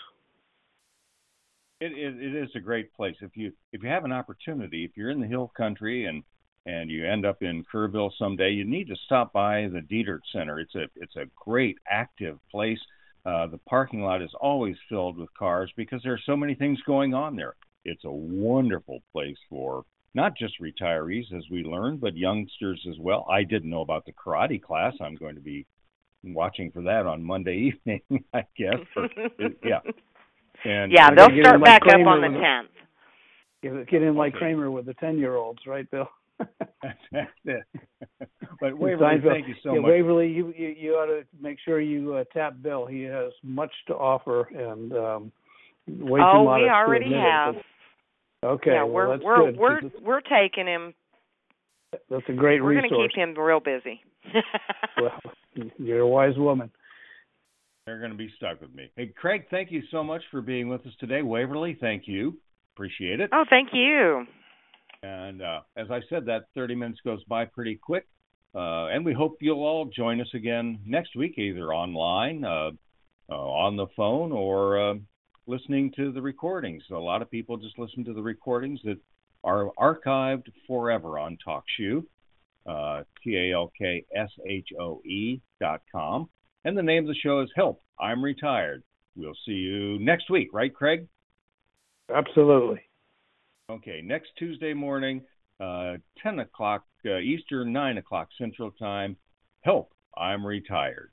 It, 1.81 1.93
it, 1.93 2.23
it 2.23 2.35
is 2.35 2.51
a 2.55 2.61
great 2.61 2.93
place. 2.95 3.17
If 3.21 3.37
you 3.37 3.53
if 3.73 3.83
you 3.83 3.89
have 3.89 4.05
an 4.05 4.13
opportunity, 4.13 4.85
if 4.85 4.97
you're 4.97 5.11
in 5.11 5.21
the 5.21 5.27
Hill 5.27 5.53
Country 5.57 6.07
and 6.07 6.23
and 6.65 6.91
you 6.91 7.07
end 7.07 7.25
up 7.25 7.43
in 7.43 7.65
Kerrville 7.73 8.11
someday, 8.19 8.51
you 8.51 8.65
need 8.65 8.89
to 8.89 8.97
stop 9.05 9.33
by 9.33 9.69
the 9.73 9.81
Dietert 9.81 10.21
Center. 10.33 10.59
It's 10.59 10.75
a 10.75 10.87
it's 10.97 11.17
a 11.17 11.27
great 11.37 11.77
active 11.89 12.39
place. 12.51 12.81
Uh, 13.25 13.47
the 13.49 13.59
parking 13.69 14.03
lot 14.03 14.23
is 14.23 14.31
always 14.41 14.77
filled 14.89 15.19
with 15.19 15.33
cars 15.35 15.71
because 15.77 16.01
there 16.03 16.13
are 16.13 16.21
so 16.25 16.37
many 16.37 16.55
things 16.55 16.81
going 16.87 17.13
on 17.13 17.37
there. 17.37 17.57
It's 17.85 18.05
a 18.05 18.11
wonderful 18.11 19.01
place 19.13 19.37
for 19.51 19.85
not 20.15 20.37
just 20.37 20.55
retirees, 20.61 21.33
as 21.37 21.45
we 21.51 21.63
learned, 21.63 22.01
but 22.01 22.17
youngsters 22.17 22.85
as 22.89 22.99
well. 22.99 23.27
I 23.31 23.43
didn't 23.43 23.69
know 23.69 23.83
about 23.83 24.07
the 24.07 24.13
karate 24.13 24.63
class. 24.63 24.95
I'm 25.01 25.15
going 25.17 25.35
to 25.35 25.43
be 25.43 25.67
watching 26.25 26.71
for 26.71 26.83
that 26.83 27.05
on 27.07 27.23
Monday 27.23 27.75
evening, 27.87 28.25
I 28.33 28.45
guess. 28.57 28.81
Yeah. 29.63 29.81
And 30.67 30.93
yeah, 30.93 31.11
they'll 31.15 31.27
start 31.27 31.55
in 31.57 31.61
like 31.61 31.65
back 31.65 31.83
up 31.87 32.07
on 32.07 32.21
the 32.21 32.29
10th. 32.29 32.69
Get, 33.63 33.89
get 33.89 34.03
in 34.03 34.15
like 34.17 34.33
Okay. 34.35 34.41
Kramer 34.41 34.71
with 34.71 34.87
the 34.87 34.95
ten-year-olds, 34.95 35.61
right, 35.67 35.89
Bill? 35.91 36.09
But 38.61 38.79
Waverly, 38.79 39.21
thank 39.27 39.49
you 39.49 39.55
so 39.63 39.75
yeah, 39.75 39.81
much. 39.81 39.89
Waverly, 39.91 40.29
you, 40.29 40.53
you 40.57 40.69
you 40.69 40.93
ought 40.93 41.07
to 41.07 41.25
make 41.41 41.59
sure 41.65 41.81
you 41.81 42.15
uh, 42.15 42.25
tap 42.33 42.55
Bill. 42.63 42.87
He 42.87 43.03
has 43.03 43.33
much 43.43 43.73
to 43.89 43.95
offer 43.95 44.43
and 44.55 44.93
um, 44.93 45.33
way 45.87 46.21
too 46.21 46.25
oh, 46.27 46.45
modest 46.45 46.63
we 46.65 46.69
to 46.69 46.75
already 46.75 47.07
it, 47.07 47.21
have. 47.21 47.55
but- 47.55 47.63
Okay, 48.45 48.73
yeah, 48.73 48.83
well, 48.83 48.93
we're 48.93 49.09
that's 49.17 49.25
we're 49.25 49.45
good. 49.51 49.59
we're 49.59 49.81
'cause 49.81 49.91
we're 50.03 50.21
taking 50.21 50.67
him. 50.67 50.95
That's 52.11 52.23
a 52.29 52.33
great 52.33 52.61
resource. 52.63 52.85
We're 52.91 52.97
going 52.97 53.09
to 53.09 53.15
keep 53.15 53.19
him 53.19 53.35
real 53.45 53.61
busy. 53.61 54.01
Well, 55.01 55.21
you're 55.79 56.01
a 56.01 56.07
wise 56.09 56.37
woman. 56.37 56.71
They're 57.87 58.01
going 58.01 58.11
to 58.11 58.17
be 58.17 58.33
stuck 58.37 58.61
with 58.61 58.75
me. 58.75 58.91
Hey, 58.97 59.13
Craig, 59.17 59.45
thank 59.49 59.71
you 59.71 59.81
so 59.93 60.03
much 60.03 60.23
for 60.33 60.43
being 60.43 60.69
with 60.69 60.85
us 60.87 60.93
today. 60.99 61.23
Waverly, 61.23 61.79
thank 61.81 62.09
you. 62.09 62.37
Appreciate 62.75 63.21
it. 63.21 63.31
oh, 63.33 63.45
thank 63.49 63.69
you. 63.73 64.27
And 65.05 65.41
uh, 65.41 65.61
as 65.77 65.87
I 65.91 66.01
said, 66.11 66.27
that 66.27 66.47
30 66.57 66.75
minutes 66.75 66.99
goes 67.05 67.23
by 67.25 67.45
pretty 67.45 67.77
quick. 67.77 68.07
Uh, 68.57 68.87
and 68.87 69.05
we 69.05 69.13
hope 69.13 69.37
you'll 69.41 69.63
all 69.63 69.85
join 69.85 70.21
us 70.21 70.31
again 70.35 70.81
next 70.85 71.15
week, 71.15 71.39
either 71.39 71.73
online, 71.73 72.45
uh, 72.45 72.71
uh, 73.31 73.35
on 73.35 73.77
the 73.77 73.87
phone, 73.97 74.33
or 74.33 74.91
uh, 74.91 74.95
listening 75.47 75.93
to 75.95 76.11
the 76.11 76.23
recordings. 76.23 76.83
A 76.91 76.95
lot 76.95 77.23
of 77.23 77.31
people 77.31 77.57
just 77.57 77.79
listen 77.79 78.05
to 78.05 78.15
the 78.15 78.23
recordings 78.23 78.81
that 78.85 78.99
are 79.45 79.71
archived 79.79 80.47
forever 80.67 81.19
on 81.21 81.39
TalkShoe, 81.47 82.03
uh, 82.67 83.05
T 83.23 83.37
A 83.37 83.55
L 83.55 83.71
K 83.79 84.05
S 84.15 84.31
H 84.45 84.71
O 84.81 85.03
E 85.05 85.41
dot 85.61 85.83
com. 85.93 86.29
And 86.67 86.77
the 86.77 86.83
name 86.83 87.05
of 87.05 87.07
the 87.07 87.15
show 87.15 87.43
is 87.43 87.51
Help, 87.55 87.81
I'm 87.97 88.25
Retired. 88.25 88.83
We'll 89.15 89.37
see 89.47 89.53
you 89.53 90.01
next 90.01 90.29
week, 90.29 90.49
right, 90.53 90.75
Craig? 90.75 91.07
Absolutely. 92.13 92.81
Okay, 93.71 94.03
next 94.03 94.31
Tuesday 94.37 94.75
morning, 94.75 95.23
uh, 95.61 95.99
10 96.21 96.41
o'clock 96.41 96.85
uh, 97.05 97.19
Eastern, 97.19 97.73
9 97.73 97.99
o'clock 97.99 98.31
Central 98.37 98.73
Time. 98.73 99.17
Help, 99.61 99.93
I'm 100.17 100.45
retired. 100.45 101.13